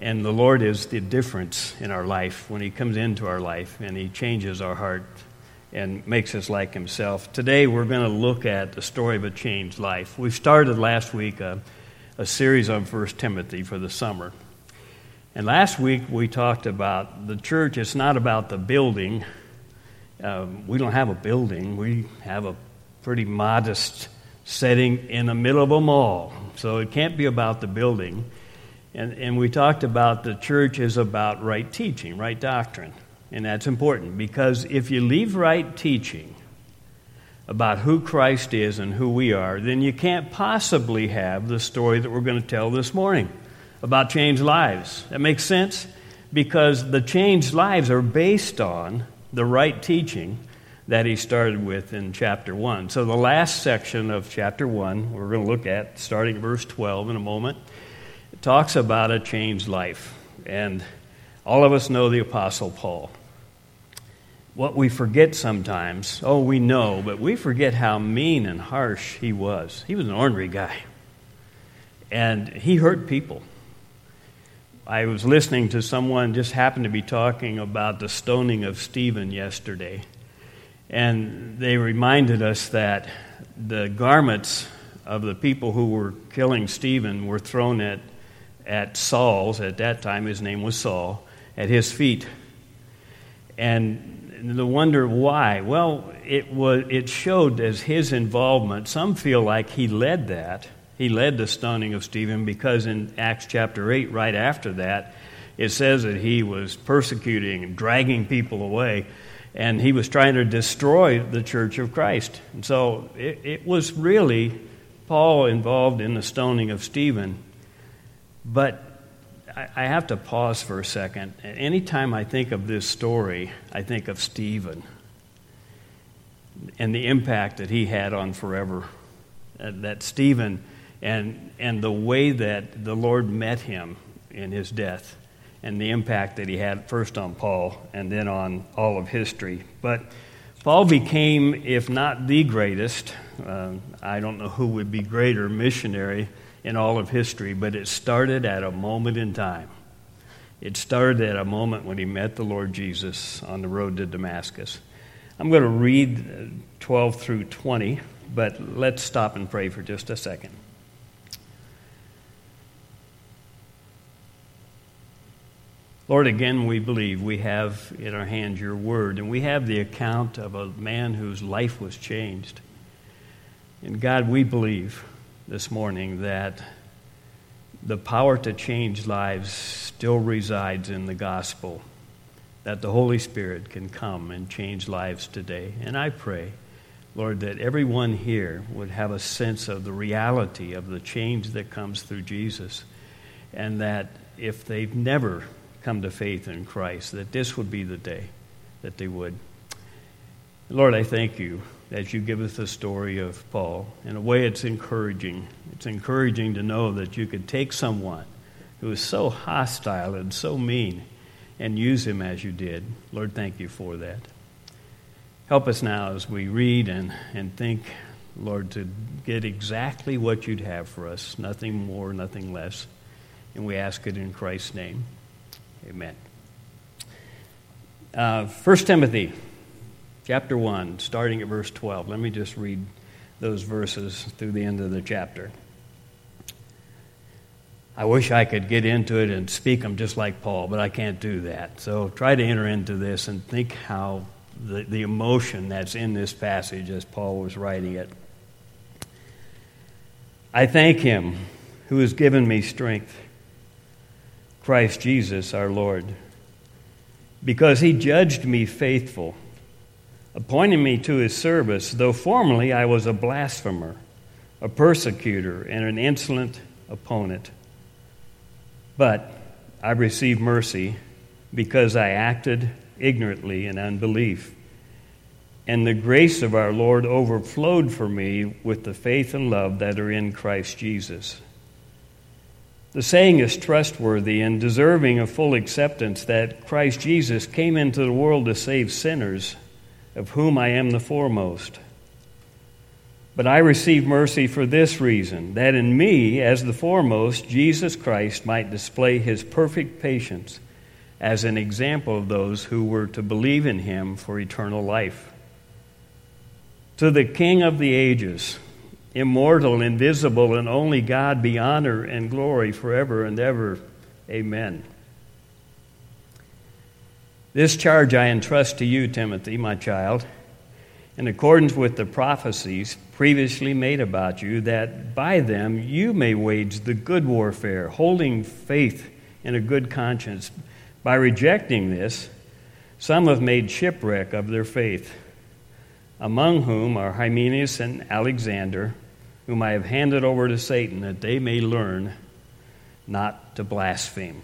And 0.00 0.24
the 0.24 0.32
Lord 0.32 0.62
is 0.62 0.86
the 0.86 1.00
difference 1.00 1.74
in 1.80 1.92
our 1.92 2.04
life 2.04 2.50
when 2.50 2.60
He 2.60 2.70
comes 2.70 2.96
into 2.96 3.28
our 3.28 3.38
life 3.38 3.80
and 3.80 3.96
He 3.96 4.08
changes 4.08 4.60
our 4.60 4.74
heart 4.74 5.04
and 5.72 6.06
makes 6.06 6.34
us 6.34 6.50
like 6.50 6.74
Himself. 6.74 7.32
Today 7.32 7.68
we're 7.68 7.84
going 7.84 8.02
to 8.02 8.08
look 8.08 8.44
at 8.44 8.72
the 8.72 8.82
story 8.82 9.16
of 9.16 9.24
a 9.24 9.30
changed 9.30 9.78
life. 9.78 10.18
We 10.18 10.30
started 10.30 10.78
last 10.78 11.14
week 11.14 11.40
a, 11.40 11.62
a 12.18 12.26
series 12.26 12.68
on 12.68 12.84
1 12.84 13.06
Timothy 13.06 13.62
for 13.62 13.78
the 13.78 13.88
summer. 13.88 14.32
And 15.32 15.46
last 15.46 15.78
week 15.78 16.02
we 16.10 16.26
talked 16.26 16.66
about 16.66 17.28
the 17.28 17.36
church, 17.36 17.78
it's 17.78 17.94
not 17.94 18.16
about 18.16 18.48
the 18.48 18.58
building. 18.58 19.24
Um, 20.20 20.66
we 20.66 20.76
don't 20.78 20.92
have 20.92 21.08
a 21.08 21.14
building, 21.14 21.76
we 21.76 22.06
have 22.22 22.46
a 22.46 22.56
pretty 23.02 23.24
modest 23.24 24.08
setting 24.44 25.08
in 25.08 25.26
the 25.26 25.34
middle 25.34 25.62
of 25.62 25.70
a 25.70 25.80
mall. 25.80 26.32
So 26.56 26.78
it 26.78 26.90
can't 26.90 27.16
be 27.16 27.26
about 27.26 27.60
the 27.60 27.68
building. 27.68 28.28
And, 28.94 29.12
and 29.14 29.36
we 29.36 29.48
talked 29.48 29.82
about 29.82 30.22
the 30.22 30.34
church 30.34 30.78
is 30.78 30.96
about 30.96 31.42
right 31.42 31.70
teaching, 31.70 32.16
right 32.16 32.38
doctrine. 32.38 32.92
And 33.32 33.44
that's 33.44 33.66
important 33.66 34.16
because 34.16 34.64
if 34.64 34.90
you 34.90 35.00
leave 35.00 35.34
right 35.34 35.76
teaching 35.76 36.34
about 37.48 37.78
who 37.78 38.00
Christ 38.00 38.54
is 38.54 38.78
and 38.78 38.92
who 38.94 39.10
we 39.10 39.32
are, 39.32 39.60
then 39.60 39.82
you 39.82 39.92
can't 39.92 40.30
possibly 40.30 41.08
have 41.08 41.48
the 41.48 41.58
story 41.58 41.98
that 41.98 42.10
we're 42.10 42.20
going 42.20 42.40
to 42.40 42.46
tell 42.46 42.70
this 42.70 42.94
morning 42.94 43.28
about 43.82 44.10
changed 44.10 44.40
lives. 44.40 45.04
That 45.10 45.20
makes 45.20 45.44
sense? 45.44 45.86
Because 46.32 46.90
the 46.90 47.00
changed 47.00 47.52
lives 47.52 47.90
are 47.90 48.02
based 48.02 48.60
on 48.60 49.04
the 49.32 49.44
right 49.44 49.82
teaching 49.82 50.38
that 50.88 51.06
he 51.06 51.16
started 51.16 51.64
with 51.64 51.92
in 51.92 52.12
chapter 52.12 52.54
1. 52.54 52.90
So, 52.90 53.04
the 53.04 53.16
last 53.16 53.62
section 53.62 54.10
of 54.10 54.30
chapter 54.30 54.68
1, 54.68 55.12
we're 55.12 55.30
going 55.30 55.44
to 55.44 55.50
look 55.50 55.66
at 55.66 55.98
starting 55.98 56.38
verse 56.38 56.64
12 56.64 57.10
in 57.10 57.16
a 57.16 57.20
moment, 57.20 57.58
talks 58.42 58.76
about 58.76 59.10
a 59.10 59.20
changed 59.20 59.68
life. 59.68 60.14
And 60.46 60.82
all 61.44 61.64
of 61.64 61.72
us 61.72 61.90
know 61.90 62.08
the 62.08 62.20
Apostle 62.20 62.70
Paul. 62.70 63.10
What 64.54 64.76
we 64.76 64.88
forget 64.88 65.34
sometimes, 65.34 66.20
oh, 66.22 66.40
we 66.40 66.60
know, 66.60 67.02
but 67.04 67.18
we 67.18 67.34
forget 67.36 67.74
how 67.74 67.98
mean 67.98 68.46
and 68.46 68.60
harsh 68.60 69.18
he 69.18 69.32
was. 69.32 69.84
He 69.86 69.96
was 69.96 70.06
an 70.06 70.14
ornery 70.14 70.48
guy. 70.48 70.76
And 72.10 72.48
he 72.48 72.76
hurt 72.76 73.08
people. 73.08 73.42
I 74.86 75.06
was 75.06 75.24
listening 75.24 75.70
to 75.70 75.82
someone 75.82 76.34
just 76.34 76.52
happened 76.52 76.84
to 76.84 76.90
be 76.90 77.02
talking 77.02 77.58
about 77.58 78.00
the 78.00 78.08
stoning 78.08 78.64
of 78.64 78.78
Stephen 78.78 79.32
yesterday. 79.32 80.02
And 80.90 81.58
they 81.58 81.78
reminded 81.78 82.42
us 82.42 82.68
that 82.68 83.08
the 83.56 83.88
garments 83.88 84.68
of 85.06 85.22
the 85.22 85.34
people 85.34 85.72
who 85.72 85.88
were 85.88 86.12
killing 86.32 86.68
Stephen 86.68 87.26
were 87.26 87.38
thrown 87.38 87.80
at, 87.80 87.98
at 88.66 88.96
Saul's, 88.96 89.60
at 89.60 89.78
that 89.78 90.02
time 90.02 90.26
his 90.26 90.40
name 90.40 90.62
was 90.62 90.76
Saul, 90.76 91.24
at 91.56 91.68
his 91.68 91.92
feet. 91.92 92.26
And 93.56 94.54
the 94.56 94.66
wonder 94.66 95.06
why, 95.06 95.60
well, 95.60 96.12
it, 96.26 96.52
was, 96.52 96.84
it 96.90 97.08
showed 97.08 97.60
as 97.60 97.80
his 97.80 98.12
involvement. 98.12 98.88
Some 98.88 99.14
feel 99.14 99.42
like 99.42 99.70
he 99.70 99.88
led 99.88 100.28
that. 100.28 100.68
He 100.98 101.08
led 101.08 101.38
the 101.38 101.46
stoning 101.46 101.94
of 101.94 102.04
Stephen 102.04 102.44
because 102.44 102.86
in 102.86 103.14
Acts 103.18 103.46
chapter 103.46 103.90
8, 103.90 104.12
right 104.12 104.34
after 104.34 104.72
that, 104.74 105.14
it 105.56 105.70
says 105.70 106.02
that 106.02 106.16
he 106.16 106.42
was 106.42 106.76
persecuting 106.76 107.64
and 107.64 107.76
dragging 107.76 108.26
people 108.26 108.62
away 108.62 109.06
and 109.54 109.80
he 109.80 109.92
was 109.92 110.08
trying 110.08 110.34
to 110.34 110.44
destroy 110.44 111.22
the 111.22 111.42
church 111.42 111.78
of 111.78 111.92
Christ. 111.92 112.40
And 112.52 112.64
so 112.64 113.08
it, 113.16 113.40
it, 113.44 113.66
was 113.66 113.92
really 113.92 114.60
Paul 115.06 115.46
involved 115.46 116.00
in 116.00 116.14
the 116.14 116.22
stoning 116.22 116.70
of 116.70 116.82
Stephen. 116.82 117.38
But 118.44 118.82
I, 119.56 119.84
have 119.84 120.08
to 120.08 120.16
pause 120.16 120.62
for 120.62 120.80
a 120.80 120.84
second. 120.84 121.34
Anytime 121.44 122.12
I 122.12 122.24
think 122.24 122.50
of 122.50 122.66
this 122.66 122.86
story, 122.86 123.52
I 123.72 123.82
think 123.82 124.08
of 124.08 124.20
Stephen 124.20 124.82
and 126.78 126.94
the 126.94 127.06
impact 127.06 127.58
that 127.58 127.70
he 127.70 127.86
had 127.86 128.12
on 128.12 128.32
forever. 128.32 128.84
Uh, 129.60 129.70
that 129.76 130.02
Stephen 130.02 130.64
and, 131.00 131.52
and 131.58 131.82
the 131.82 131.92
way 131.92 132.32
that 132.32 132.84
the 132.84 132.96
Lord 132.96 133.30
met 133.30 133.60
him 133.60 133.96
in 134.30 134.50
his 134.50 134.70
death 134.70 135.16
and 135.62 135.80
the 135.80 135.90
impact 135.90 136.36
that 136.36 136.48
he 136.48 136.56
had 136.56 136.88
first 136.88 137.16
on 137.16 137.34
Paul 137.34 137.76
and 137.92 138.10
then 138.10 138.26
on 138.26 138.64
all 138.76 138.98
of 138.98 139.08
history. 139.08 139.62
But 139.80 140.02
Paul 140.64 140.84
became, 140.84 141.54
if 141.54 141.88
not 141.88 142.26
the 142.26 142.42
greatest, 142.42 143.14
uh, 143.46 143.74
I 144.02 144.18
don't 144.20 144.38
know 144.38 144.48
who 144.48 144.66
would 144.68 144.90
be 144.90 145.02
greater 145.02 145.48
missionary 145.48 146.28
in 146.64 146.76
all 146.76 146.98
of 146.98 147.10
history, 147.10 147.52
but 147.52 147.76
it 147.76 147.86
started 147.86 148.46
at 148.46 148.64
a 148.64 148.70
moment 148.70 149.18
in 149.18 149.34
time. 149.34 149.68
It 150.60 150.78
started 150.78 151.20
at 151.20 151.36
a 151.36 151.44
moment 151.44 151.84
when 151.84 151.98
he 151.98 152.06
met 152.06 152.36
the 152.36 152.42
Lord 152.42 152.72
Jesus 152.72 153.42
on 153.42 153.60
the 153.60 153.68
road 153.68 153.98
to 153.98 154.06
Damascus. 154.06 154.80
I'm 155.38 155.50
going 155.50 155.62
to 155.62 155.68
read 155.68 156.18
uh, 156.20 156.44
12 156.80 157.20
through 157.20 157.44
20, 157.44 158.00
but 158.34 158.76
let's 158.76 159.02
stop 159.02 159.36
and 159.36 159.50
pray 159.50 159.68
for 159.68 159.82
just 159.82 160.08
a 160.08 160.16
second. 160.16 160.54
Lord, 166.08 166.26
again, 166.26 166.66
we 166.66 166.78
believe 166.78 167.22
we 167.22 167.38
have 167.38 167.92
in 167.98 168.14
our 168.14 168.26
hands 168.26 168.60
your 168.60 168.76
word, 168.76 169.18
and 169.18 169.28
we 169.28 169.40
have 169.42 169.66
the 169.66 169.80
account 169.80 170.38
of 170.38 170.54
a 170.54 170.66
man 170.68 171.14
whose 171.14 171.42
life 171.42 171.80
was 171.80 171.96
changed. 171.96 172.60
And 173.82 174.00
God, 174.00 174.28
we 174.28 174.44
believe 174.44 175.04
this 175.46 175.70
morning 175.70 176.22
that 176.22 176.62
the 177.82 177.98
power 177.98 178.38
to 178.38 178.52
change 178.52 179.06
lives 179.06 179.52
still 179.52 180.18
resides 180.18 180.88
in 180.88 181.04
the 181.04 181.14
gospel, 181.14 181.82
that 182.62 182.80
the 182.80 182.90
Holy 182.90 183.18
Spirit 183.18 183.68
can 183.68 183.90
come 183.90 184.30
and 184.30 184.48
change 184.48 184.88
lives 184.88 185.26
today. 185.26 185.74
And 185.82 185.98
I 185.98 186.08
pray, 186.08 186.52
Lord, 187.14 187.40
that 187.40 187.58
everyone 187.58 188.16
here 188.16 188.64
would 188.72 188.90
have 188.90 189.10
a 189.10 189.18
sense 189.18 189.68
of 189.68 189.84
the 189.84 189.92
reality 189.92 190.72
of 190.72 190.86
the 190.86 191.00
change 191.00 191.48
that 191.50 191.70
comes 191.70 192.02
through 192.02 192.22
Jesus, 192.22 192.84
and 193.52 193.82
that 193.82 194.08
if 194.38 194.64
they've 194.64 194.94
never 194.94 195.44
come 195.82 196.00
to 196.02 196.10
faith 196.10 196.48
in 196.48 196.64
Christ, 196.64 197.12
that 197.12 197.32
this 197.32 197.54
would 197.58 197.70
be 197.70 197.84
the 197.84 197.98
day 197.98 198.24
that 198.80 198.96
they 198.96 199.08
would. 199.08 199.34
Lord, 200.70 200.94
I 200.94 201.02
thank 201.02 201.38
you 201.38 201.60
as 201.90 202.12
you 202.12 202.20
give 202.20 202.40
us 202.40 202.54
the 202.54 202.66
story 202.66 203.18
of 203.18 203.48
Paul. 203.50 203.86
In 204.04 204.16
a 204.16 204.20
way, 204.20 204.46
it's 204.46 204.64
encouraging. 204.64 205.46
It's 205.72 205.86
encouraging 205.86 206.54
to 206.54 206.62
know 206.62 206.92
that 206.92 207.16
you 207.16 207.26
could 207.26 207.46
take 207.46 207.72
someone 207.72 208.24
who 208.80 208.90
is 208.90 209.00
so 209.00 209.30
hostile 209.30 210.14
and 210.14 210.32
so 210.32 210.58
mean 210.58 211.02
and 211.58 211.78
use 211.78 212.06
him 212.06 212.20
as 212.20 212.42
you 212.42 212.52
did. 212.52 212.84
Lord, 213.12 213.34
thank 213.34 213.60
you 213.60 213.68
for 213.68 213.96
that. 213.98 214.18
Help 215.48 215.68
us 215.68 215.82
now 215.82 216.12
as 216.12 216.28
we 216.28 216.48
read 216.48 216.88
and, 216.88 217.12
and 217.32 217.54
think, 217.56 217.82
Lord, 218.36 218.70
to 218.72 218.88
get 219.24 219.44
exactly 219.44 220.18
what 220.18 220.46
you'd 220.46 220.62
have 220.62 220.88
for 220.88 221.06
us, 221.08 221.38
nothing 221.38 221.74
more, 221.74 222.12
nothing 222.12 222.52
less. 222.52 222.86
And 223.54 223.64
we 223.64 223.76
ask 223.76 224.06
it 224.06 224.16
in 224.16 224.32
Christ's 224.32 224.74
name. 224.74 225.04
Amen. 225.88 226.16
Uh, 228.12 228.46
1 228.46 228.76
Timothy 228.78 229.32
chapter 230.24 230.56
1, 230.56 230.98
starting 231.00 231.42
at 231.42 231.48
verse 231.48 231.70
12. 231.70 232.08
Let 232.08 232.18
me 232.18 232.30
just 232.30 232.56
read 232.56 232.84
those 233.40 233.62
verses 233.62 234.24
through 234.38 234.52
the 234.52 234.64
end 234.64 234.80
of 234.80 234.90
the 234.90 235.02
chapter. 235.02 235.50
I 237.96 238.06
wish 238.06 238.30
I 238.30 238.44
could 238.44 238.68
get 238.68 238.84
into 238.84 239.18
it 239.18 239.30
and 239.30 239.48
speak 239.48 239.82
them 239.82 239.96
just 239.96 240.16
like 240.16 240.42
Paul, 240.42 240.66
but 240.66 240.80
I 240.80 240.88
can't 240.88 241.20
do 241.20 241.42
that. 241.42 241.80
So 241.80 242.08
try 242.08 242.34
to 242.34 242.42
enter 242.42 242.66
into 242.66 242.96
this 242.96 243.28
and 243.28 243.46
think 243.46 243.72
how 243.72 244.26
the, 244.66 244.82
the 244.82 245.02
emotion 245.02 245.68
that's 245.68 245.94
in 245.94 246.14
this 246.14 246.32
passage 246.32 246.90
as 246.90 247.04
Paul 247.04 247.40
was 247.40 247.56
writing 247.56 247.94
it. 247.94 248.10
I 250.52 250.66
thank 250.66 251.00
him 251.00 251.36
who 251.88 251.98
has 251.98 252.14
given 252.14 252.48
me 252.48 252.62
strength, 252.62 253.16
Christ 254.62 255.00
Jesus 255.00 255.52
our 255.52 255.68
Lord, 255.68 256.06
because 257.44 257.80
he 257.80 257.92
judged 257.92 258.44
me 258.44 258.64
faithful, 258.64 259.34
appointing 260.34 260.82
me 260.82 260.98
to 260.98 261.16
his 261.16 261.36
service, 261.36 261.92
though 261.92 262.12
formerly 262.12 262.72
I 262.72 262.86
was 262.86 263.06
a 263.06 263.12
blasphemer, 263.12 263.96
a 264.60 264.68
persecutor, 264.68 265.62
and 265.62 265.84
an 265.84 265.98
insolent 265.98 266.60
opponent. 266.88 267.50
But 268.96 269.32
I 269.82 269.92
received 269.92 270.40
mercy 270.40 270.96
because 271.52 271.96
I 271.96 272.10
acted 272.10 272.70
ignorantly 272.98 273.66
in 273.66 273.78
unbelief. 273.78 274.54
And 275.66 275.86
the 275.86 275.94
grace 275.94 276.42
of 276.42 276.54
our 276.54 276.72
Lord 276.72 277.06
overflowed 277.06 277.92
for 277.92 278.08
me 278.08 278.56
with 278.62 278.84
the 278.84 278.94
faith 278.94 279.34
and 279.34 279.50
love 279.50 279.78
that 279.78 279.98
are 279.98 280.10
in 280.10 280.32
Christ 280.32 280.78
Jesus. 280.78 281.40
The 282.92 283.02
saying 283.02 283.40
is 283.40 283.56
trustworthy 283.56 284.40
and 284.40 284.60
deserving 284.60 285.18
of 285.18 285.30
full 285.30 285.54
acceptance 285.54 286.24
that 286.26 286.66
Christ 286.66 287.00
Jesus 287.00 287.46
came 287.46 287.76
into 287.76 288.04
the 288.04 288.12
world 288.12 288.44
to 288.44 288.54
save 288.54 288.92
sinners, 288.92 289.56
of 290.14 290.30
whom 290.30 290.58
I 290.58 290.68
am 290.68 290.90
the 290.90 291.00
foremost. 291.00 291.78
But 293.36 293.46
I 293.46 293.58
received 293.58 294.06
mercy 294.06 294.46
for 294.46 294.64
this 294.64 295.00
reason 295.00 295.54
that 295.54 295.74
in 295.74 295.96
me, 295.96 296.40
as 296.40 296.64
the 296.64 296.72
foremost, 296.72 297.48
Jesus 297.48 297.96
Christ 297.96 298.46
might 298.46 298.70
display 298.70 299.18
his 299.18 299.42
perfect 299.42 300.00
patience 300.00 300.60
as 301.20 301.42
an 301.42 301.58
example 301.58 302.16
of 302.16 302.28
those 302.28 302.64
who 302.64 302.84
were 302.84 303.06
to 303.08 303.22
believe 303.22 303.66
in 303.66 303.80
him 303.80 304.14
for 304.16 304.38
eternal 304.38 304.84
life. 304.84 305.32
To 306.98 307.10
the 307.10 307.24
King 307.24 307.62
of 307.62 307.78
the 307.78 307.92
ages, 307.92 308.58
immortal, 309.14 309.80
invisible, 309.80 310.54
and 310.54 310.68
only 310.68 311.00
God 311.00 311.42
be 311.42 311.58
honor 311.58 312.04
and 312.04 312.30
glory 312.30 312.70
forever 312.70 313.24
and 313.24 313.40
ever. 313.40 313.80
Amen. 314.30 314.84
This 317.54 317.76
charge 317.76 318.14
I 318.14 318.30
entrust 318.30 318.78
to 318.78 318.84
you, 318.84 319.06
Timothy, 319.06 319.56
my 319.56 319.76
child, 319.76 320.26
in 321.16 321.28
accordance 321.28 321.72
with 321.72 321.96
the 321.96 322.04
prophecies 322.04 322.96
previously 323.12 323.72
made 323.72 324.00
about 324.00 324.42
you, 324.42 324.60
that 324.62 325.14
by 325.14 325.38
them 325.38 325.78
you 325.78 326.12
may 326.12 326.34
wage 326.34 326.80
the 326.80 326.94
good 326.94 327.24
warfare, 327.24 327.88
holding 327.90 328.42
faith 328.42 329.08
in 329.44 329.54
a 329.54 329.60
good 329.60 329.88
conscience. 329.88 330.50
By 331.04 331.14
rejecting 331.14 331.90
this, 331.90 332.28
some 332.98 333.28
have 333.28 333.40
made 333.40 333.70
shipwreck 333.70 334.32
of 334.32 334.48
their 334.48 334.64
faith 334.64 335.14
among 336.18 336.62
whom 336.62 336.96
are 336.96 337.12
Hymenaeus 337.12 337.78
and 337.78 338.04
Alexander, 338.10 338.94
whom 339.46 339.62
I 339.62 339.72
have 339.72 339.84
handed 339.84 340.24
over 340.24 340.48
to 340.48 340.58
Satan, 340.58 341.02
that 341.02 341.20
they 341.20 341.38
may 341.38 341.60
learn 341.60 342.14
not 343.06 343.54
to 343.54 343.62
blaspheme. 343.62 344.42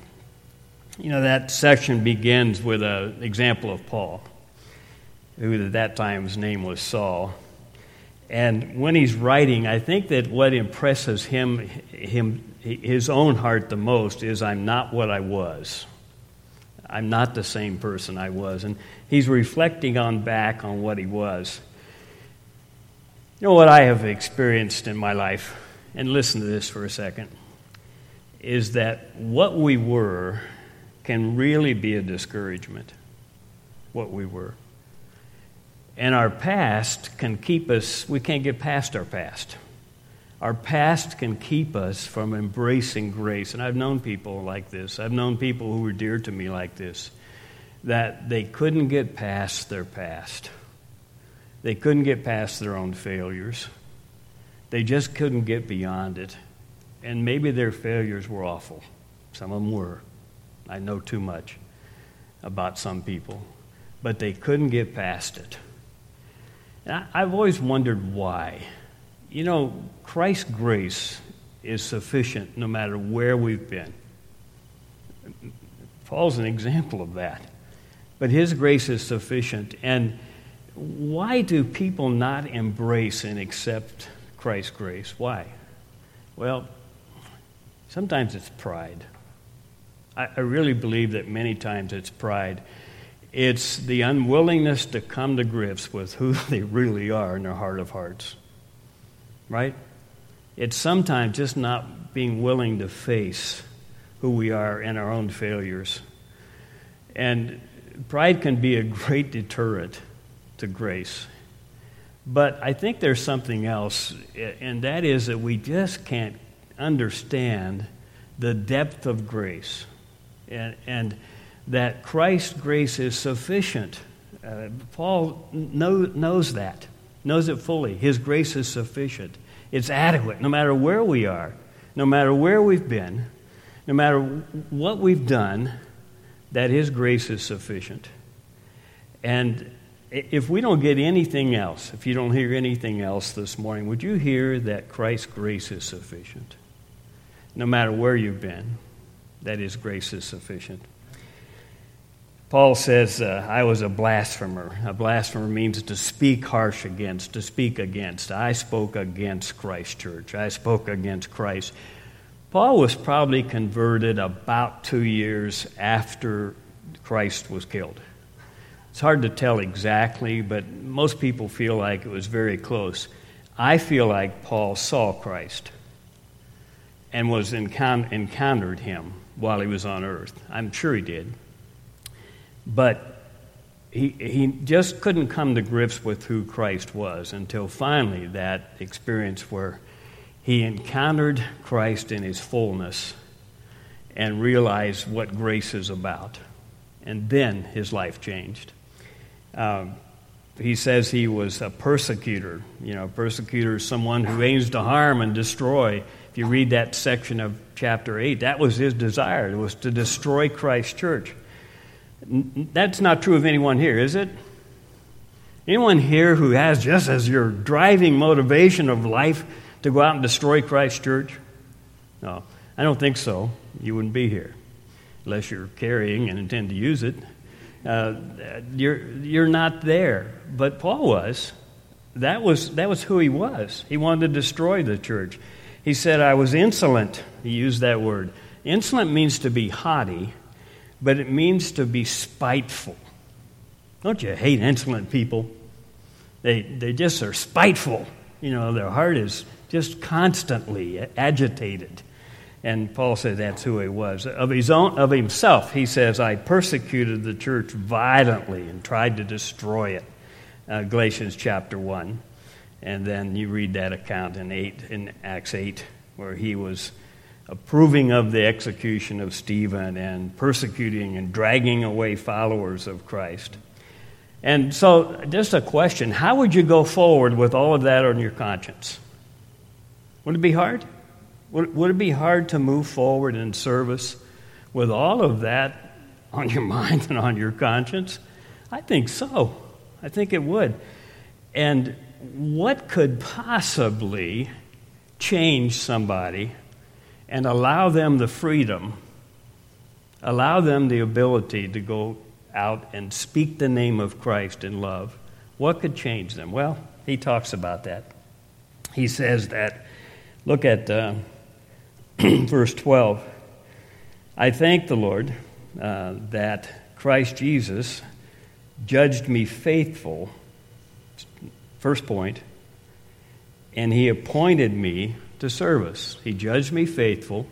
You 1.01 1.09
know, 1.09 1.23
that 1.23 1.51
section 1.51 2.05
begins 2.05 2.63
with 2.63 2.83
an 2.83 3.23
example 3.23 3.73
of 3.73 3.87
Paul, 3.87 4.23
who 5.39 5.65
at 5.65 5.73
that 5.73 5.97
time 5.97 6.25
his 6.25 6.37
name 6.37 6.63
was 6.63 6.79
Saul. 6.79 7.33
And 8.29 8.79
when 8.79 8.95
he's 8.95 9.15
writing, 9.15 9.67
I 9.67 9.79
think 9.79 10.09
that 10.09 10.27
what 10.27 10.53
impresses 10.53 11.25
him, 11.25 11.59
him, 11.89 12.55
his 12.61 13.09
own 13.09 13.35
heart 13.35 13.71
the 13.71 13.77
most 13.77 14.23
is 14.23 14.43
I'm 14.43 14.67
not 14.67 14.93
what 14.93 15.11
I 15.11 15.21
was. 15.21 15.87
I'm 16.87 17.09
not 17.09 17.35
the 17.35 17.45
same 17.45 17.79
person 17.79 18.19
I 18.19 18.29
was. 18.29 18.65
And 18.65 18.77
he's 19.09 19.27
reflecting 19.27 19.97
on 19.97 20.21
back 20.21 20.65
on 20.65 20.83
what 20.83 20.99
he 20.99 21.07
was. 21.07 21.63
You 23.41 23.49
know 23.49 23.55
what 23.55 23.69
I 23.69 23.85
have 23.85 24.05
experienced 24.05 24.87
in 24.87 24.99
my 24.99 25.15
life, 25.15 25.57
and 25.95 26.13
listen 26.13 26.43
to 26.43 26.47
this 26.47 26.69
for 26.69 26.85
a 26.85 26.91
second, 26.91 27.31
is 28.41 28.73
that 28.73 29.17
what 29.17 29.57
we 29.57 29.79
were 29.79 30.43
can 31.05 31.37
really 31.37 31.75
be 31.75 31.97
a 31.97 32.03
discouragement. 32.03 32.93
What 33.93 34.11
we 34.11 34.27
were. 34.27 34.55
And 35.97 36.15
our 36.15 36.31
past 36.31 37.19
can 37.19 37.37
keep 37.37 37.69
us, 37.71 38.09
we 38.09 38.21
can't 38.21 38.43
get 38.43 38.59
past 38.59 38.97
our 38.97 39.05
past. 39.05 39.57
Our 40.41 40.55
past 40.55 41.19
can 41.19 41.37
keep 41.37 41.77
us 41.77 42.07
from 42.07 42.33
embracing 42.33 43.11
grace. 43.11 43.53
And 43.53 43.63
I've 43.63 43.77
known 43.77 44.01
people 44.01 44.43
like 44.43 44.71
this. 44.71 44.99
I've 44.99 45.13
known 45.13 45.37
people 45.37 45.73
who 45.73 45.83
were 45.83 45.93
dear 45.93 46.19
to 46.19 46.33
me 46.33 46.49
like 46.49 46.77
this, 46.77 47.11
that 47.85 48.29
they 48.29 48.45
couldn't 48.45 48.89
get 48.89 49.15
past 49.15 49.69
their 49.69 49.85
past. 49.85 50.51
They 51.63 51.75
couldn't 51.75 52.05
get 52.05 52.25
past 52.25 52.61
their 52.61 52.77
own 52.77 52.95
failures. 52.95 53.67
They 54.71 54.83
just 54.83 55.15
couldn't 55.15 55.43
get 55.43 55.69
beyond 55.69 56.17
it. 56.17 56.35
And 57.03 57.25
maybe 57.25 57.51
their 57.51 57.73
failures 57.73 58.29
were 58.29 58.45
awful. 58.45 58.83
Some 59.33 59.53
of 59.53 59.63
them 59.63 59.73
were. 59.73 60.01
I 60.71 60.79
know 60.79 61.01
too 61.01 61.21
much 61.21 61.59
about 62.43 62.79
some 62.79 63.03
people. 63.03 63.43
But 64.03 64.19
they 64.19 64.33
couldn't 64.33 64.69
get 64.69 64.95
past 64.95 65.37
it. 65.37 65.59
And 66.87 67.05
I've 67.13 67.35
always 67.35 67.61
wondered 67.61 68.15
why. 68.15 68.63
You 69.31 69.45
know, 69.45 69.75
Christ's 70.05 70.45
grace 70.45 71.21
is 71.63 71.83
sufficient 71.83 72.57
no 72.57 72.67
matter 72.67 72.97
where 72.97 73.37
we've 73.37 73.69
been. 73.69 73.93
Paul's 76.07 76.39
an 76.39 76.47
example 76.47 77.03
of 77.03 77.15
that. 77.15 77.43
But 78.19 78.31
his 78.31 78.55
grace 78.55 78.89
is 78.89 79.03
sufficient. 79.03 79.75
And 79.83 80.19
why 80.75 81.43
do 81.43 81.65
people 81.65 82.09
not 82.09 82.47
embrace 82.47 83.25
and 83.25 83.39
accept 83.39 84.09
Christ's 84.37 84.71
grace? 84.71 85.15
Why? 85.19 85.47
Well, 86.37 86.69
sometimes 87.89 88.35
it's 88.35 88.49
pride. 88.49 89.05
I, 90.21 90.29
I 90.37 90.41
really 90.41 90.75
believe 90.75 91.13
that 91.13 91.29
many 91.29 91.55
times 91.55 91.93
it's 91.93 92.11
pride. 92.11 92.63
It's 93.33 93.77
the 93.77 94.03
unwillingness 94.03 94.87
to 94.87 95.01
come 95.01 95.37
to 95.37 95.45
grips 95.45 95.93
with 95.93 96.15
who 96.15 96.33
they 96.51 96.63
really 96.63 97.11
are 97.11 97.37
in 97.37 97.45
their 97.45 97.55
heart 97.55 97.81
of 97.81 97.91
hearts 97.91 98.37
right? 99.51 99.75
It's 100.57 100.77
sometimes 100.77 101.37
just 101.37 101.57
not 101.59 102.15
being 102.15 102.43
willing 102.43 102.79
to 102.79 102.89
face 102.89 103.63
who 104.21 104.31
we 104.31 104.53
are 104.53 104.81
and 104.81 104.97
our 104.97 105.11
own 105.11 105.29
failures. 105.29 106.01
And 107.15 107.61
pride 108.09 108.41
can 108.41 108.61
be 108.61 108.77
a 108.77 108.83
great 108.83 109.33
deterrent 109.33 110.01
to 110.59 110.67
grace. 110.67 111.27
But 112.27 112.61
I 112.63 112.73
think 112.75 113.01
there's 113.01 113.23
something 113.23 113.67
else, 113.67 114.15
and 114.37 114.83
that 114.83 115.05
is 115.05 115.27
that 115.27 115.41
we 115.41 115.57
just 115.57 116.05
can't 116.05 116.37
understand 116.79 117.87
the 118.39 118.55
depth 118.55 119.07
of 119.07 119.27
grace. 119.27 119.85
And, 120.51 120.77
and 120.87 121.17
that 121.69 122.03
Christ's 122.03 122.53
grace 122.53 122.99
is 122.99 123.17
sufficient. 123.17 124.01
Uh, 124.45 124.69
Paul 124.93 125.49
know, 125.53 125.99
knows 125.99 126.55
that 126.55 126.87
knows 127.25 127.49
it 127.49 127.59
fully. 127.59 127.97
His 127.97 128.19
grace 128.19 128.57
is 128.57 128.69
sufficient, 128.69 129.37
it's 129.71 129.91
adequate 129.91 130.41
no 130.41 130.49
matter 130.49 130.75
where 130.75 131.05
we 131.05 131.27
are, 131.27 131.55
no 131.95 132.07
matter 132.07 132.35
where 132.35 132.63
we've 132.63 132.89
been, 132.89 133.27
no 133.87 133.95
matter 133.95 134.21
what 134.71 134.99
we've 134.99 135.27
done, 135.27 135.73
that 136.53 136.71
His 136.71 136.91
grace 136.91 137.31
is 137.31 137.43
sufficient. 137.43 138.09
And 139.23 139.71
if 140.11 140.49
we 140.49 140.61
don't 140.61 140.81
get 140.81 140.99
anything 140.99 141.55
else, 141.55 141.93
if 141.95 142.07
you 142.07 142.15
don't 142.15 142.33
hear 142.33 142.55
anything 142.55 143.01
else 143.01 143.33
this 143.33 143.59
morning, 143.59 143.87
would 143.87 144.03
you 144.03 144.15
hear 144.15 144.59
that 144.61 144.89
Christ's 144.89 145.27
grace 145.27 145.71
is 145.71 145.85
sufficient? 145.85 146.57
No 147.55 147.67
matter 147.67 147.93
where 147.93 148.17
you've 148.17 148.41
been, 148.41 148.79
that 149.43 149.59
His 149.59 149.77
grace 149.77 150.13
is 150.13 150.25
sufficient. 150.25 150.83
Paul 152.51 152.75
says, 152.75 153.23
uh, 153.23 153.47
I 153.49 153.63
was 153.63 153.81
a 153.81 153.89
blasphemer. 153.89 154.77
A 154.85 154.93
blasphemer 154.93 155.47
means 155.47 155.81
to 155.85 155.95
speak 155.95 156.45
harsh 156.45 156.85
against, 156.85 157.35
to 157.35 157.43
speak 157.43 157.79
against. 157.79 158.33
I 158.33 158.53
spoke 158.53 158.97
against 158.97 159.57
Christ 159.57 160.01
Church. 160.01 160.35
I 160.35 160.49
spoke 160.49 160.89
against 160.89 161.31
Christ. 161.31 161.73
Paul 162.51 162.81
was 162.81 162.97
probably 162.97 163.45
converted 163.45 164.19
about 164.19 164.83
two 164.83 165.05
years 165.05 165.69
after 165.79 166.57
Christ 167.05 167.49
was 167.51 167.65
killed. 167.65 168.01
It's 168.91 168.99
hard 168.99 169.23
to 169.23 169.29
tell 169.29 169.61
exactly, 169.61 170.41
but 170.41 170.67
most 170.67 171.21
people 171.21 171.49
feel 171.49 171.77
like 171.77 172.05
it 172.05 172.11
was 172.11 172.27
very 172.27 172.57
close. 172.57 173.07
I 173.57 173.79
feel 173.79 174.09
like 174.09 174.43
Paul 174.43 174.75
saw 174.75 175.13
Christ 175.13 175.71
and 177.13 177.31
was 177.31 177.53
encountered 177.53 178.81
him 178.81 179.13
while 179.41 179.61
he 179.61 179.67
was 179.67 179.85
on 179.85 180.05
earth. 180.05 180.33
I'm 180.51 180.71
sure 180.71 180.95
he 180.95 181.03
did. 181.03 181.33
But 182.67 183.23
he, 183.91 184.11
he 184.11 184.47
just 184.47 185.01
couldn't 185.01 185.29
come 185.29 185.57
to 185.57 185.63
grips 185.63 186.05
with 186.05 186.25
who 186.25 186.45
Christ 186.45 186.95
was 186.95 187.33
until 187.33 187.67
finally 187.67 188.27
that 188.29 188.75
experience 188.79 189.51
where 189.51 189.81
he 190.43 190.63
encountered 190.63 191.43
Christ 191.63 192.13
in 192.13 192.23
his 192.23 192.39
fullness 192.39 193.15
and 194.15 194.41
realized 194.41 195.11
what 195.11 195.35
grace 195.37 195.75
is 195.75 195.91
about. 195.91 196.39
And 197.05 197.29
then 197.29 197.63
his 197.63 197.93
life 197.93 198.21
changed. 198.21 198.73
Um, 199.55 199.95
he 200.59 200.75
says 200.75 201.11
he 201.11 201.27
was 201.27 201.63
a 201.63 201.71
persecutor. 201.71 202.63
You 202.83 202.95
know, 202.95 203.05
a 203.05 203.09
persecutor 203.09 203.77
is 203.77 203.87
someone 203.87 204.25
who 204.25 204.43
aims 204.43 204.71
to 204.71 204.81
harm 204.81 205.23
and 205.23 205.35
destroy. 205.35 206.03
If 206.31 206.39
you 206.39 206.47
read 206.47 206.71
that 206.71 206.95
section 206.95 207.41
of 207.41 207.61
chapter 207.75 208.19
8, 208.19 208.41
that 208.41 208.59
was 208.59 208.77
his 208.77 208.95
desire. 208.95 209.51
It 209.51 209.57
was 209.57 209.75
to 209.77 209.91
destroy 209.91 210.49
Christ's 210.49 210.93
church. 210.93 211.35
That's 212.25 213.01
not 213.01 213.23
true 213.23 213.35
of 213.35 213.45
anyone 213.45 213.79
here, 213.79 213.99
is 213.99 214.15
it? 214.15 214.29
Anyone 215.67 215.99
here 215.99 216.37
who 216.37 216.51
has 216.51 216.83
just 216.83 217.09
as 217.09 217.29
your 217.29 217.51
driving 217.51 218.15
motivation 218.15 218.89
of 218.89 219.05
life 219.05 219.45
to 219.83 219.91
go 219.91 220.03
out 220.03 220.15
and 220.15 220.23
destroy 220.23 220.63
Christ's 220.63 221.01
church? 221.01 221.37
No, 222.23 222.45
I 222.77 222.83
don't 222.83 222.99
think 222.99 223.17
so. 223.17 223.51
You 223.81 223.97
wouldn't 223.97 224.13
be 224.13 224.29
here 224.29 224.55
unless 225.25 225.51
you're 225.51 225.69
carrying 225.77 226.31
and 226.31 226.39
intend 226.39 226.69
to 226.71 226.75
use 226.75 227.03
it. 227.03 227.15
Uh, 227.85 228.15
you're, 228.75 228.99
you're 228.99 229.49
not 229.49 229.81
there. 229.81 230.33
But 230.55 230.79
Paul 230.79 231.09
was. 231.09 231.53
That, 232.17 232.43
was. 232.43 232.75
that 232.75 232.89
was 232.89 233.03
who 233.03 233.19
he 233.19 233.29
was. 233.29 233.85
He 233.89 233.97
wanted 233.97 234.29
to 234.29 234.33
destroy 234.33 234.83
the 234.83 234.99
church. 234.99 235.39
He 235.85 235.95
said, 235.95 236.21
I 236.21 236.35
was 236.35 236.55
insolent. 236.55 237.23
He 237.43 237.51
used 237.51 237.81
that 237.81 238.01
word. 238.01 238.33
Insolent 238.65 239.11
means 239.11 239.41
to 239.41 239.51
be 239.51 239.69
haughty, 239.69 240.35
but 241.01 241.19
it 241.19 241.31
means 241.31 241.73
to 241.73 241.87
be 241.87 242.05
spiteful. 242.05 242.97
Don't 244.03 244.23
you 244.23 244.35
hate 244.35 244.61
insolent 244.61 245.11
people? 245.11 245.51
They, 246.43 246.63
they 246.63 246.93
just 246.93 247.23
are 247.23 247.33
spiteful. 247.33 248.07
You 248.41 248.51
know, 248.51 248.73
their 248.73 248.91
heart 248.91 249.17
is 249.17 249.45
just 249.69 250.01
constantly 250.01 250.99
agitated. 251.17 252.03
And 252.63 252.95
Paul 252.95 253.17
said 253.17 253.39
that's 253.39 253.63
who 253.63 253.79
he 253.79 253.89
was. 253.89 254.27
Of, 254.27 254.51
his 254.51 254.71
own, 254.71 254.99
of 254.99 255.11
himself, 255.11 255.73
he 255.73 255.87
says, 255.87 256.21
I 256.21 256.37
persecuted 256.37 257.25
the 257.25 257.35
church 257.35 257.71
violently 257.71 258.69
and 258.69 258.85
tried 258.85 259.17
to 259.17 259.25
destroy 259.25 259.97
it. 259.97 260.05
Uh, 260.69 260.83
Galatians 260.83 261.37
chapter 261.37 261.79
1. 261.79 262.21
And 262.83 263.05
then 263.05 263.37
you 263.37 263.49
read 263.49 263.75
that 263.75 263.93
account 263.93 264.37
in, 264.37 264.53
eight, 264.53 264.83
in 264.89 265.13
Acts 265.23 265.55
8, 265.55 265.85
where 266.17 266.35
he 266.35 266.57
was 266.57 266.93
approving 267.49 268.13
of 268.13 268.33
the 268.33 268.47
execution 268.47 269.21
of 269.21 269.35
Stephen 269.35 269.97
and 269.97 270.35
persecuting 270.37 271.17
and 271.17 271.33
dragging 271.33 271.85
away 271.85 272.17
followers 272.17 272.87
of 272.87 273.05
Christ. 273.05 273.57
And 274.43 274.75
so, 274.75 275.23
just 275.29 275.53
a 275.53 275.61
question 275.61 276.11
how 276.11 276.37
would 276.37 276.55
you 276.55 276.63
go 276.63 276.85
forward 276.85 277.37
with 277.37 277.55
all 277.55 277.75
of 277.75 277.83
that 277.83 278.05
on 278.05 278.19
your 278.19 278.31
conscience? 278.31 278.99
Would 280.25 280.37
it 280.37 280.39
be 280.39 280.53
hard? 280.53 280.85
Would, 281.51 281.75
would 281.75 281.91
it 281.91 281.99
be 281.99 282.11
hard 282.11 282.51
to 282.51 282.59
move 282.59 282.87
forward 282.87 283.35
in 283.35 283.53
service 283.53 284.17
with 284.73 284.91
all 284.91 285.23
of 285.23 285.41
that 285.41 285.93
on 286.33 286.49
your 286.49 286.63
mind 286.79 287.09
and 287.11 287.19
on 287.19 287.37
your 287.37 287.53
conscience? 287.53 288.19
I 288.71 288.81
think 288.81 289.09
so. 289.09 289.57
I 290.03 290.09
think 290.09 290.33
it 290.33 290.43
would. 290.43 290.81
And 291.55 291.97
what 292.21 292.89
could 292.89 293.21
possibly 293.21 294.51
change 295.19 295.75
somebody 295.75 296.53
and 297.29 297.47
allow 297.47 297.89
them 297.89 298.19
the 298.19 298.29
freedom, 298.29 298.95
allow 300.23 300.61
them 300.61 300.89
the 300.89 301.01
ability 301.01 301.69
to 301.69 301.81
go 301.81 302.17
out 302.55 302.89
and 302.93 303.13
speak 303.13 303.59
the 303.59 303.69
name 303.69 304.01
of 304.01 304.21
Christ 304.21 304.65
in 304.65 304.81
love? 304.81 305.17
What 305.57 305.81
could 305.81 305.95
change 305.95 306.35
them? 306.35 306.53
Well, 306.53 306.79
he 307.07 307.17
talks 307.17 307.53
about 307.53 307.85
that. 307.85 308.05
He 308.95 309.09
says 309.09 309.49
that, 309.49 309.87
look 310.45 310.65
at 310.65 310.91
uh, 310.91 311.15
verse 312.19 312.75
12. 312.75 313.23
I 314.37 314.51
thank 314.51 314.89
the 314.89 314.97
Lord 314.97 315.33
uh, 315.81 316.15
that 316.31 316.97
Christ 316.97 317.37
Jesus 317.37 318.03
judged 318.87 319.29
me 319.29 319.45
faithful, 319.45 320.31
first 321.81 322.07
point, 322.07 322.41
and 323.75 323.93
he 323.93 324.09
appointed 324.09 324.73
me 324.73 325.17
to 325.41 325.51
service. 325.51 326.19
He 326.23 326.33
judged 326.33 326.73
me 326.73 326.87
faithful, 326.87 327.47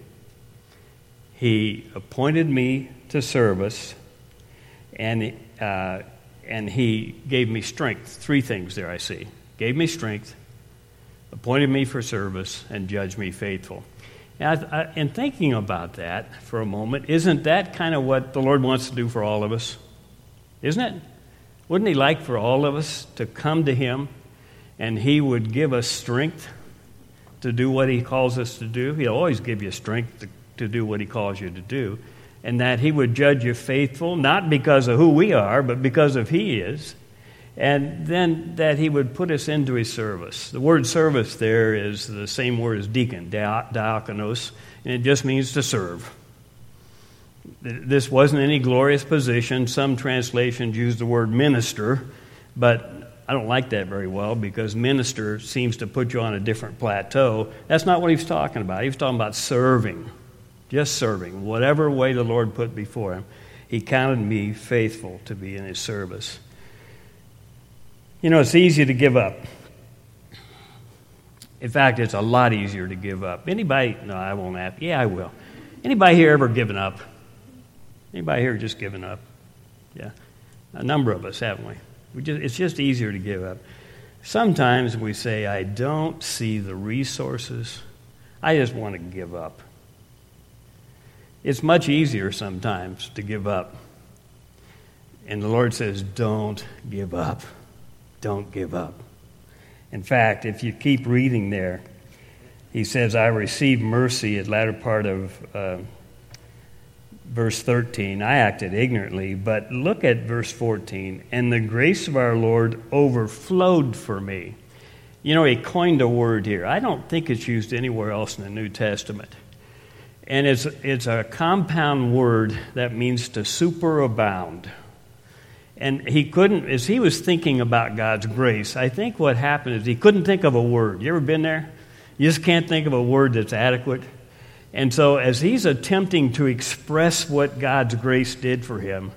he 1.35 1.91
appointed 1.95 2.49
me 2.49 2.91
to 3.09 3.23
service, 3.23 3.95
and, 4.93 5.33
uh, 5.61 6.01
and 6.47 6.69
he 6.69 7.15
gave 7.29 7.49
me 7.49 7.63
strength. 7.63 8.17
Three 8.17 8.41
things 8.41 8.75
there 8.75 8.91
I 8.91 8.99
see. 8.99 9.27
Gave 9.57 9.77
me 9.77 9.87
strength, 9.87 10.35
appointed 11.33 11.71
me 11.71 11.85
for 11.85 12.03
service, 12.03 12.65
and 12.71 12.89
judged 12.89 13.19
me 13.19 13.31
faithful. 13.31 13.83
And 14.41 15.13
thinking 15.15 15.53
about 15.53 15.95
that 15.95 16.43
for 16.43 16.61
a 16.61 16.67
moment, 16.67 17.07
isn't 17.09 17.45
that 17.45 17.75
kind 17.75 17.95
of 17.95 18.05
what 18.05 18.33
the 18.35 18.41
Lord 18.41 18.63
wants 18.63 18.89
to 18.91 18.95
do 18.95 19.09
for 19.09 19.25
all 19.25 19.43
of 19.43 19.53
us? 19.53 19.77
Isn't 20.63 20.83
it? 20.83 21.03
Wouldn't 21.69 21.89
He 21.89 21.95
like 21.95 22.23
for 22.23 22.39
all 22.39 22.65
of 22.65 22.75
us 22.77 23.07
to 23.17 23.27
come 23.27 23.65
to 23.65 23.75
Him 23.75 24.09
and 24.79 24.99
He 24.99 25.21
would 25.21 25.53
give 25.53 25.73
us 25.73 25.87
strength 25.87 26.49
to 27.41 27.53
do 27.53 27.71
what 27.71 27.89
He 27.89 28.03
calls 28.03 28.39
us 28.39 28.59
to 28.59 28.67
do? 28.67 28.95
He'll 28.95 29.15
always 29.15 29.41
give 29.41 29.63
you 29.63 29.71
strength 29.71 30.21
to, 30.21 30.29
to 30.59 30.69
do 30.69 30.85
what 30.85 31.01
He 31.01 31.07
calls 31.07 31.41
you 31.41 31.51
to 31.51 31.61
do. 31.61 31.99
And 32.45 32.61
that 32.61 32.81
He 32.81 32.93
would 32.93 33.15
judge 33.15 33.45
you 33.45 33.55
faithful, 33.55 34.17
not 34.17 34.49
because 34.49 34.89
of 34.89 34.97
who 34.99 35.11
we 35.11 35.33
are, 35.33 35.63
but 35.63 35.83
because 35.83 36.17
of 36.17 36.29
He 36.29 36.61
is 36.61 36.95
and 37.59 38.07
then 38.07 38.55
that 38.55 38.79
he 38.79 38.89
would 38.89 39.15
put 39.15 39.33
us 39.33 39.49
into 39.49 39.75
his 39.75 39.93
service. 39.93 40.53
The 40.53 40.61
word 40.61 40.87
service 40.87 41.35
there 41.37 41.75
is 41.75 42.07
the 42.07 42.29
same 42.29 42.59
word 42.59 42.79
as 42.79 42.87
deacon, 42.87 43.31
diakonos, 43.31 44.53
and 44.85 44.95
it 44.95 44.99
just 44.99 45.25
means 45.25 45.53
to 45.53 45.63
serve. 45.65 46.09
This 47.61 48.09
wasn't 48.09 48.43
any 48.43 48.61
glorious 48.61 49.03
position. 49.03 49.67
Some 49.67 49.97
translations 49.97 50.77
use 50.77 50.99
the 50.99 51.07
word 51.07 51.31
minister, 51.31 52.07
but 52.57 52.93
I 53.29 53.35
don't 53.35 53.47
like 53.47 53.71
that 53.71 53.89
very 53.89 54.07
well 54.07 54.35
because 54.35 54.75
minister 54.75 55.39
seems 55.39 55.77
to 55.79 55.87
put 55.87 56.15
you 56.15 56.23
on 56.23 56.33
a 56.33 56.41
different 56.41 56.79
plateau. 56.79 57.53
That's 57.67 57.85
not 57.85 58.01
what 58.01 58.09
he 58.09 58.17
was 58.17 58.25
talking 58.25 58.63
about. 58.63 58.83
He 58.83 58.89
was 58.89 58.97
talking 58.97 59.17
about 59.17 59.35
serving, 59.35 60.09
just 60.71 60.95
serving, 60.95 61.45
whatever 61.45 61.91
way 61.91 62.15
the 62.15 62.25
Lord 62.25 62.55
put 62.55 62.75
before 62.75 63.13
him. 63.13 63.27
He 63.69 63.83
counted 63.83 64.19
me 64.19 64.55
faithful 64.55 65.21
to 65.27 65.35
be 65.35 65.57
in 65.57 65.65
his 65.65 65.79
service. 65.79 66.39
You 68.23 68.31
know, 68.31 68.41
it's 68.41 68.55
easy 68.55 68.87
to 68.87 68.95
give 68.95 69.15
up. 69.19 69.37
In 71.61 71.69
fact, 71.69 71.99
it's 71.99 72.15
a 72.15 72.23
lot 72.23 72.55
easier 72.55 72.89
to 72.89 72.95
give 72.95 73.23
up. 73.23 73.47
Anybody? 73.47 73.95
No, 74.05 74.15
I 74.15 74.33
won't 74.33 74.57
ask. 74.57 74.81
Yeah, 74.81 74.99
I 74.99 75.05
will. 75.05 75.31
Anybody 75.85 76.17
here 76.17 76.33
ever 76.33 76.49
given 76.49 76.79
up? 76.79 76.99
Anybody 78.15 78.41
here 78.41 78.57
just 78.57 78.79
given 78.79 79.05
up? 79.05 79.21
Yeah, 79.95 80.13
a 80.73 80.83
number 80.83 81.13
of 81.13 81.27
us, 81.27 81.41
haven't 81.41 81.67
we? 81.67 81.75
Just, 82.17 82.43
it's 82.43 82.57
just 82.57 82.81
easier 82.81 83.13
to 83.13 83.19
give 83.19 83.43
up. 83.43 83.59
Sometimes 84.23 84.97
we 84.97 85.13
say, 85.13 85.47
"I 85.47 85.63
don't 85.63 86.23
see 86.23 86.59
the 86.59 86.75
resources. 86.75 87.83
I 88.43 88.57
just 88.57 88.75
want 88.75 88.95
to 88.95 88.99
give 88.99 89.35
up." 89.35 89.63
It's 91.45 91.63
much 91.63 91.89
easier 91.89 92.33
sometimes 92.33 93.11
to 93.11 93.23
give 93.23 93.47
up. 93.47 93.77
And 95.27 95.43
the 95.43 95.49
Lord 95.49 95.75
says, 95.75 96.03
"Don't 96.03 96.65
give 96.89 97.15
up." 97.15 97.43
don't 98.21 98.51
give 98.51 98.75
up. 98.75 98.95
In 99.93 100.03
fact, 100.03 100.45
if 100.45 100.63
you 100.63 100.73
keep 100.73 101.07
reading 101.07 101.51
there, 101.51 101.81
he 102.73 102.85
says, 102.85 103.15
I 103.15 103.27
received 103.29 103.81
mercy 103.81 104.39
at 104.39 104.49
latter 104.49 104.73
part 104.73 105.07
of 105.07 105.57
uh, 105.57 105.79
verse 107.29 107.63
13. 107.63 108.23
I 108.23 108.37
acted 108.37 108.75
ignorantly, 108.75 109.35
but 109.35 109.71
look 109.71 110.05
at 110.05 110.19
verse 110.19 110.51
14. 110.51 111.25
And 111.31 111.53
the 111.53 111.61
grace 111.61 112.09
of 112.09 112.17
our 112.17 112.35
Lord 112.35 112.83
overflowed 112.93 113.97
for 113.97 114.21
me. 114.21 114.57
You 115.23 115.35
know, 115.35 115.45
he 115.45 115.57
coined 115.57 116.01
a 116.01 116.09
word 116.09 116.47
here. 116.47 116.65
I 116.65 116.79
don't 116.79 117.09
think 117.09 117.31
it's 117.31 117.47
used 117.47 117.73
anywhere 117.73 118.11
else 118.11 118.39
in 118.39 118.45
the 118.45 118.51
New 118.51 118.69
Testament. 118.69 119.35
And 120.27 120.47
it's, 120.47 120.65
it's 120.65 121.07
a 121.07 121.25
compound 121.25 122.15
word 122.15 122.59
that 122.75 122.95
means 122.95 123.31
to 123.31 123.41
superabound 123.41 124.67
and 125.81 126.07
he 126.09 126.25
couldn't, 126.25 126.69
as 126.69 126.87
he 126.87 126.99
was 126.99 127.21
thinking 127.21 127.61
about 127.61 127.97
God's 127.97 128.27
grace, 128.27 128.77
I 128.77 128.89
think 128.89 129.21
what 129.21 129.37
happened 129.37 129.77
is 129.77 129.87
he 129.87 129.95
couldn't 129.95 130.25
think 130.25 130.43
of 130.43 130.57
a 130.57 130.63
word. 130.63 131.03
You 131.03 131.11
ever 131.11 131.21
been 131.21 131.43
there? 131.43 131.71
You 132.19 132.29
just 132.29 132.43
can't 132.43 132.69
think 132.69 132.89
of 132.89 132.93
a 132.93 133.03
word 133.03 133.35
that's 133.35 133.53
adequate. 133.53 134.03
And 134.73 134.93
so, 134.93 135.17
as 135.17 135.41
he's 135.41 135.65
attempting 135.65 136.33
to 136.35 136.47
express 136.47 137.29
what 137.29 137.59
God's 137.59 137.95
grace 137.95 138.35
did 138.35 138.65
for 138.65 138.81
him, 138.81 139.13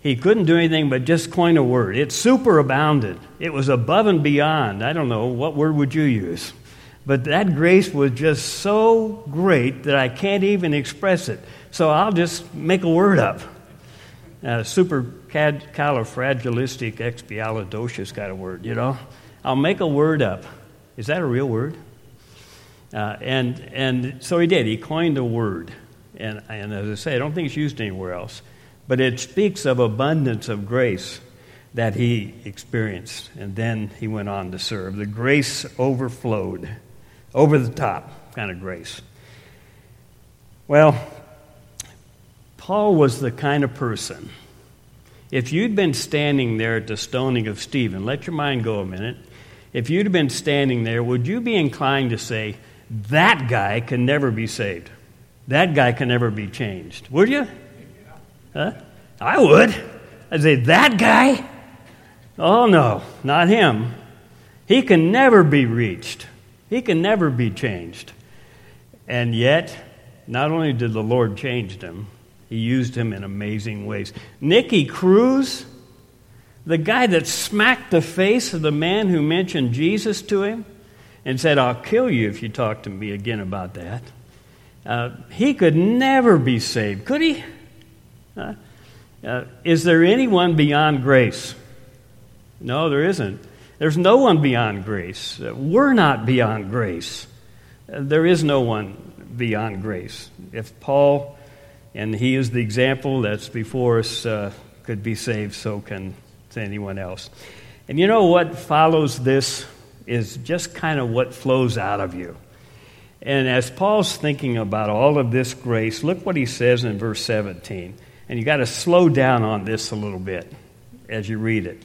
he 0.00 0.16
couldn't 0.16 0.46
do 0.46 0.56
anything 0.56 0.90
but 0.90 1.04
just 1.04 1.30
coin 1.30 1.56
a 1.56 1.62
word. 1.62 1.96
It 1.96 2.08
superabounded. 2.08 3.18
It 3.38 3.52
was 3.52 3.68
above 3.68 4.06
and 4.06 4.22
beyond. 4.22 4.82
I 4.84 4.92
don't 4.92 5.08
know, 5.08 5.26
what 5.26 5.54
word 5.54 5.76
would 5.76 5.94
you 5.94 6.02
use? 6.02 6.52
But 7.06 7.24
that 7.24 7.54
grace 7.54 7.92
was 7.92 8.12
just 8.12 8.60
so 8.60 9.24
great 9.30 9.84
that 9.84 9.96
I 9.96 10.08
can't 10.08 10.44
even 10.44 10.74
express 10.74 11.28
it. 11.28 11.40
So 11.70 11.90
I'll 11.90 12.12
just 12.12 12.52
make 12.54 12.82
a 12.82 12.88
word 12.88 13.18
up. 13.18 13.40
Uh, 14.44 14.64
super 14.64 15.02
califragilistic 15.28 16.94
expialidocious 16.96 18.12
kind 18.12 18.30
of 18.30 18.38
word, 18.38 18.64
you 18.66 18.74
know. 18.74 18.98
I'll 19.44 19.56
make 19.56 19.80
a 19.80 19.86
word 19.86 20.20
up. 20.20 20.44
Is 20.96 21.06
that 21.06 21.20
a 21.20 21.24
real 21.24 21.48
word? 21.48 21.76
Uh, 22.92 23.16
and, 23.20 23.58
and 23.72 24.22
so 24.22 24.38
he 24.38 24.46
did. 24.46 24.66
He 24.66 24.76
coined 24.76 25.18
a 25.18 25.24
word. 25.24 25.72
And, 26.16 26.42
and 26.48 26.72
as 26.72 26.90
I 26.90 26.94
say, 26.94 27.14
I 27.14 27.18
don't 27.18 27.34
think 27.34 27.46
it's 27.46 27.56
used 27.56 27.80
anywhere 27.80 28.12
else. 28.12 28.42
But 28.86 29.00
it 29.00 29.18
speaks 29.20 29.64
of 29.64 29.78
abundance 29.78 30.48
of 30.48 30.66
grace 30.66 31.20
that 31.74 31.94
he 31.94 32.34
experienced. 32.44 33.30
And 33.38 33.56
then 33.56 33.90
he 33.98 34.08
went 34.08 34.28
on 34.28 34.52
to 34.52 34.58
serve. 34.58 34.96
The 34.96 35.06
grace 35.06 35.64
overflowed, 35.78 36.68
over 37.34 37.58
the 37.58 37.72
top 37.72 38.34
kind 38.34 38.50
of 38.50 38.60
grace. 38.60 39.00
Well, 40.68 40.98
Paul 42.56 42.94
was 42.94 43.20
the 43.20 43.30
kind 43.32 43.64
of 43.64 43.74
person. 43.74 44.30
If 45.30 45.52
you'd 45.52 45.74
been 45.74 45.94
standing 45.94 46.58
there 46.58 46.76
at 46.76 46.86
the 46.86 46.96
stoning 46.96 47.48
of 47.48 47.60
Stephen, 47.60 48.04
let 48.04 48.26
your 48.26 48.34
mind 48.34 48.64
go 48.64 48.80
a 48.80 48.86
minute. 48.86 49.16
If 49.72 49.88
you'd 49.88 50.12
been 50.12 50.28
standing 50.28 50.84
there, 50.84 51.02
would 51.02 51.26
you 51.26 51.40
be 51.40 51.56
inclined 51.56 52.10
to 52.10 52.18
say, 52.18 52.56
that 53.08 53.48
guy 53.48 53.80
can 53.80 54.04
never 54.04 54.30
be 54.30 54.46
saved? 54.46 54.90
That 55.48 55.74
guy 55.74 55.92
can 55.92 56.08
never 56.08 56.30
be 56.30 56.48
changed? 56.48 57.08
Would 57.08 57.28
you? 57.28 57.46
Huh? 58.52 58.72
I 59.20 59.40
would. 59.40 59.74
I'd 60.30 60.42
say, 60.42 60.56
that 60.56 60.98
guy? 60.98 61.48
Oh, 62.38 62.66
no, 62.66 63.02
not 63.24 63.48
him. 63.48 63.94
He 64.66 64.82
can 64.82 65.10
never 65.10 65.42
be 65.42 65.66
reached, 65.66 66.26
he 66.70 66.82
can 66.82 67.02
never 67.02 67.30
be 67.30 67.50
changed. 67.50 68.12
And 69.08 69.34
yet, 69.34 69.76
not 70.26 70.50
only 70.50 70.72
did 70.72 70.92
the 70.92 71.02
Lord 71.02 71.36
change 71.36 71.80
him, 71.80 72.06
he 72.48 72.56
used 72.56 72.94
him 72.94 73.12
in 73.12 73.24
amazing 73.24 73.86
ways. 73.86 74.12
Nicky 74.40 74.86
Cruz, 74.86 75.64
the 76.64 76.78
guy 76.78 77.06
that 77.06 77.26
smacked 77.26 77.90
the 77.90 78.00
face 78.00 78.54
of 78.54 78.62
the 78.62 78.70
man 78.70 79.08
who 79.08 79.20
mentioned 79.20 79.72
Jesus 79.72 80.22
to 80.22 80.42
him 80.42 80.64
and 81.24 81.40
said, 81.40 81.58
I'll 81.58 81.74
kill 81.74 82.10
you 82.10 82.28
if 82.28 82.42
you 82.42 82.48
talk 82.48 82.82
to 82.84 82.90
me 82.90 83.12
again 83.12 83.40
about 83.40 83.74
that. 83.74 84.02
Uh, 84.84 85.10
he 85.30 85.54
could 85.54 85.76
never 85.76 86.38
be 86.38 86.58
saved, 86.58 87.04
could 87.04 87.20
he? 87.20 87.44
Uh, 88.36 88.54
uh, 89.24 89.44
is 89.62 89.84
there 89.84 90.02
anyone 90.02 90.56
beyond 90.56 91.02
grace? 91.02 91.54
No, 92.60 92.88
there 92.88 93.04
isn't. 93.04 93.40
There's 93.78 93.98
no 93.98 94.18
one 94.18 94.42
beyond 94.42 94.84
grace. 94.84 95.40
Uh, 95.40 95.54
we're 95.54 95.92
not 95.92 96.26
beyond 96.26 96.70
grace. 96.70 97.26
Uh, 97.92 97.98
there 98.00 98.26
is 98.26 98.42
no 98.42 98.62
one 98.62 98.96
beyond 99.36 99.82
grace. 99.82 100.30
If 100.52 100.78
Paul, 100.80 101.38
and 101.94 102.14
he 102.14 102.34
is 102.34 102.50
the 102.50 102.60
example 102.60 103.22
that's 103.22 103.48
before 103.48 104.00
us, 104.00 104.26
uh, 104.26 104.52
could 104.82 105.02
be 105.02 105.14
saved, 105.14 105.54
so 105.54 105.80
can 105.80 106.14
anyone 106.56 106.98
else. 106.98 107.30
And 107.88 107.98
you 107.98 108.06
know 108.06 108.26
what 108.26 108.58
follows 108.58 109.18
this 109.18 109.64
is 110.06 110.36
just 110.38 110.74
kind 110.74 110.98
of 110.98 111.10
what 111.10 111.34
flows 111.34 111.78
out 111.78 112.00
of 112.00 112.14
you. 112.14 112.36
And 113.20 113.48
as 113.48 113.70
Paul's 113.70 114.16
thinking 114.16 114.58
about 114.58 114.90
all 114.90 115.18
of 115.18 115.30
this 115.30 115.54
grace, 115.54 116.02
look 116.02 116.26
what 116.26 116.36
he 116.36 116.46
says 116.46 116.82
in 116.82 116.98
verse 116.98 117.24
17. 117.24 117.94
And 118.28 118.38
you 118.38 118.44
got 118.44 118.56
to 118.56 118.66
slow 118.66 119.08
down 119.08 119.42
on 119.42 119.64
this 119.64 119.92
a 119.92 119.96
little 119.96 120.18
bit 120.18 120.52
as 121.08 121.28
you 121.28 121.38
read 121.38 121.66
it. 121.66 121.82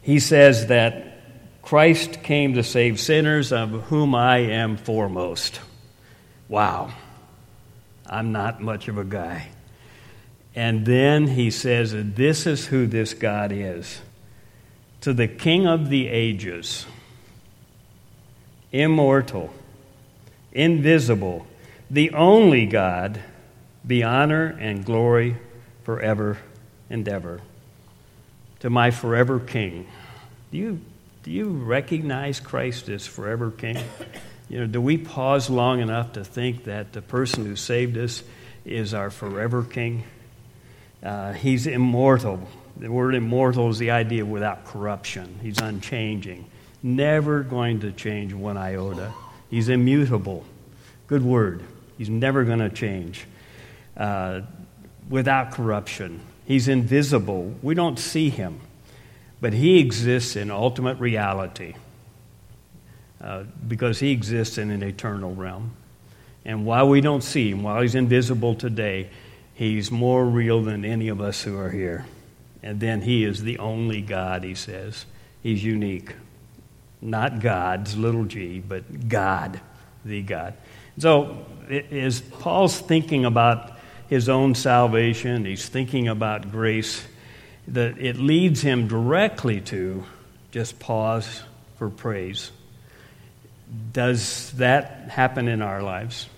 He 0.00 0.18
says 0.18 0.66
that 0.66 1.12
Christ 1.62 2.24
came 2.24 2.54
to 2.54 2.64
save 2.64 2.98
sinners, 2.98 3.52
of 3.52 3.70
whom 3.84 4.14
I 4.14 4.38
am 4.38 4.76
foremost. 4.76 5.60
Wow. 6.48 6.92
I'm 8.04 8.32
not 8.32 8.60
much 8.60 8.88
of 8.88 8.98
a 8.98 9.04
guy. 9.04 9.48
And 10.54 10.84
then 10.84 11.28
he 11.28 11.50
says 11.50 11.92
this 11.94 12.46
is 12.46 12.66
who 12.66 12.86
this 12.86 13.14
God 13.14 13.52
is. 13.52 14.00
To 15.02 15.12
the 15.12 15.28
King 15.28 15.66
of 15.66 15.88
the 15.88 16.08
ages, 16.08 16.86
immortal, 18.70 19.52
invisible, 20.52 21.46
the 21.90 22.12
only 22.12 22.66
God, 22.66 23.20
be 23.86 24.02
honor 24.02 24.56
and 24.60 24.84
glory 24.84 25.36
forever 25.82 26.38
and 26.88 27.08
ever. 27.08 27.40
To 28.60 28.70
my 28.70 28.92
forever 28.92 29.40
King. 29.40 29.88
Do 30.52 30.58
you, 30.58 30.80
do 31.24 31.32
you 31.32 31.48
recognize 31.48 32.38
Christ 32.38 32.88
as 32.88 33.06
forever 33.06 33.50
King? 33.50 33.78
You 34.48 34.60
know, 34.60 34.66
do 34.66 34.80
we 34.80 34.98
pause 34.98 35.50
long 35.50 35.80
enough 35.80 36.12
to 36.12 36.24
think 36.24 36.64
that 36.64 36.92
the 36.92 37.02
person 37.02 37.44
who 37.44 37.56
saved 37.56 37.96
us 37.96 38.22
is 38.64 38.94
our 38.94 39.10
forever 39.10 39.64
King? 39.64 40.04
Uh, 41.02 41.32
he's 41.32 41.66
immortal. 41.66 42.48
The 42.76 42.90
word 42.90 43.14
immortal 43.14 43.70
is 43.70 43.78
the 43.78 43.90
idea 43.90 44.24
without 44.24 44.64
corruption. 44.64 45.38
He's 45.42 45.60
unchanging, 45.60 46.46
never 46.82 47.42
going 47.42 47.80
to 47.80 47.92
change 47.92 48.32
one 48.32 48.56
iota. 48.56 49.12
He's 49.50 49.68
immutable. 49.68 50.44
Good 51.06 51.22
word. 51.22 51.62
He's 51.98 52.08
never 52.08 52.44
going 52.44 52.60
to 52.60 52.70
change. 52.70 53.26
Uh, 53.96 54.40
without 55.08 55.52
corruption. 55.52 56.20
He's 56.46 56.68
invisible. 56.68 57.54
We 57.62 57.74
don't 57.74 57.98
see 57.98 58.30
him, 58.30 58.60
but 59.40 59.52
he 59.52 59.78
exists 59.78 60.36
in 60.36 60.50
ultimate 60.50 60.98
reality 60.98 61.74
uh, 63.20 63.44
because 63.68 64.00
he 64.00 64.10
exists 64.10 64.58
in 64.58 64.70
an 64.70 64.82
eternal 64.82 65.34
realm. 65.34 65.76
And 66.44 66.66
while 66.66 66.88
we 66.88 67.00
don't 67.00 67.22
see 67.22 67.50
him, 67.50 67.62
while 67.62 67.80
he's 67.82 67.94
invisible 67.94 68.54
today, 68.54 69.10
he's 69.54 69.90
more 69.90 70.24
real 70.24 70.62
than 70.62 70.84
any 70.84 71.08
of 71.08 71.20
us 71.20 71.42
who 71.42 71.56
are 71.58 71.70
here. 71.70 72.04
And 72.62 72.78
then 72.80 73.02
he 73.02 73.24
is 73.24 73.42
the 73.42 73.58
only 73.58 74.00
God, 74.00 74.44
he 74.44 74.54
says. 74.54 75.04
He's 75.42 75.64
unique. 75.64 76.14
Not 77.00 77.40
God's 77.40 77.96
little 77.96 78.24
g, 78.24 78.60
but 78.60 79.08
God, 79.08 79.60
the 80.04 80.22
God. 80.22 80.54
So, 80.98 81.44
as 81.90 82.20
Paul's 82.20 82.78
thinking 82.78 83.24
about 83.24 83.72
his 84.08 84.28
own 84.28 84.54
salvation, 84.54 85.44
he's 85.44 85.68
thinking 85.68 86.06
about 86.06 86.52
grace, 86.52 87.04
that 87.68 87.98
it 87.98 88.18
leads 88.18 88.62
him 88.62 88.86
directly 88.86 89.60
to 89.62 90.04
just 90.52 90.78
pause 90.78 91.42
for 91.78 91.88
praise. 91.88 92.52
Does 93.92 94.52
that 94.52 95.08
happen 95.10 95.48
in 95.48 95.62
our 95.62 95.82
lives? 95.82 96.28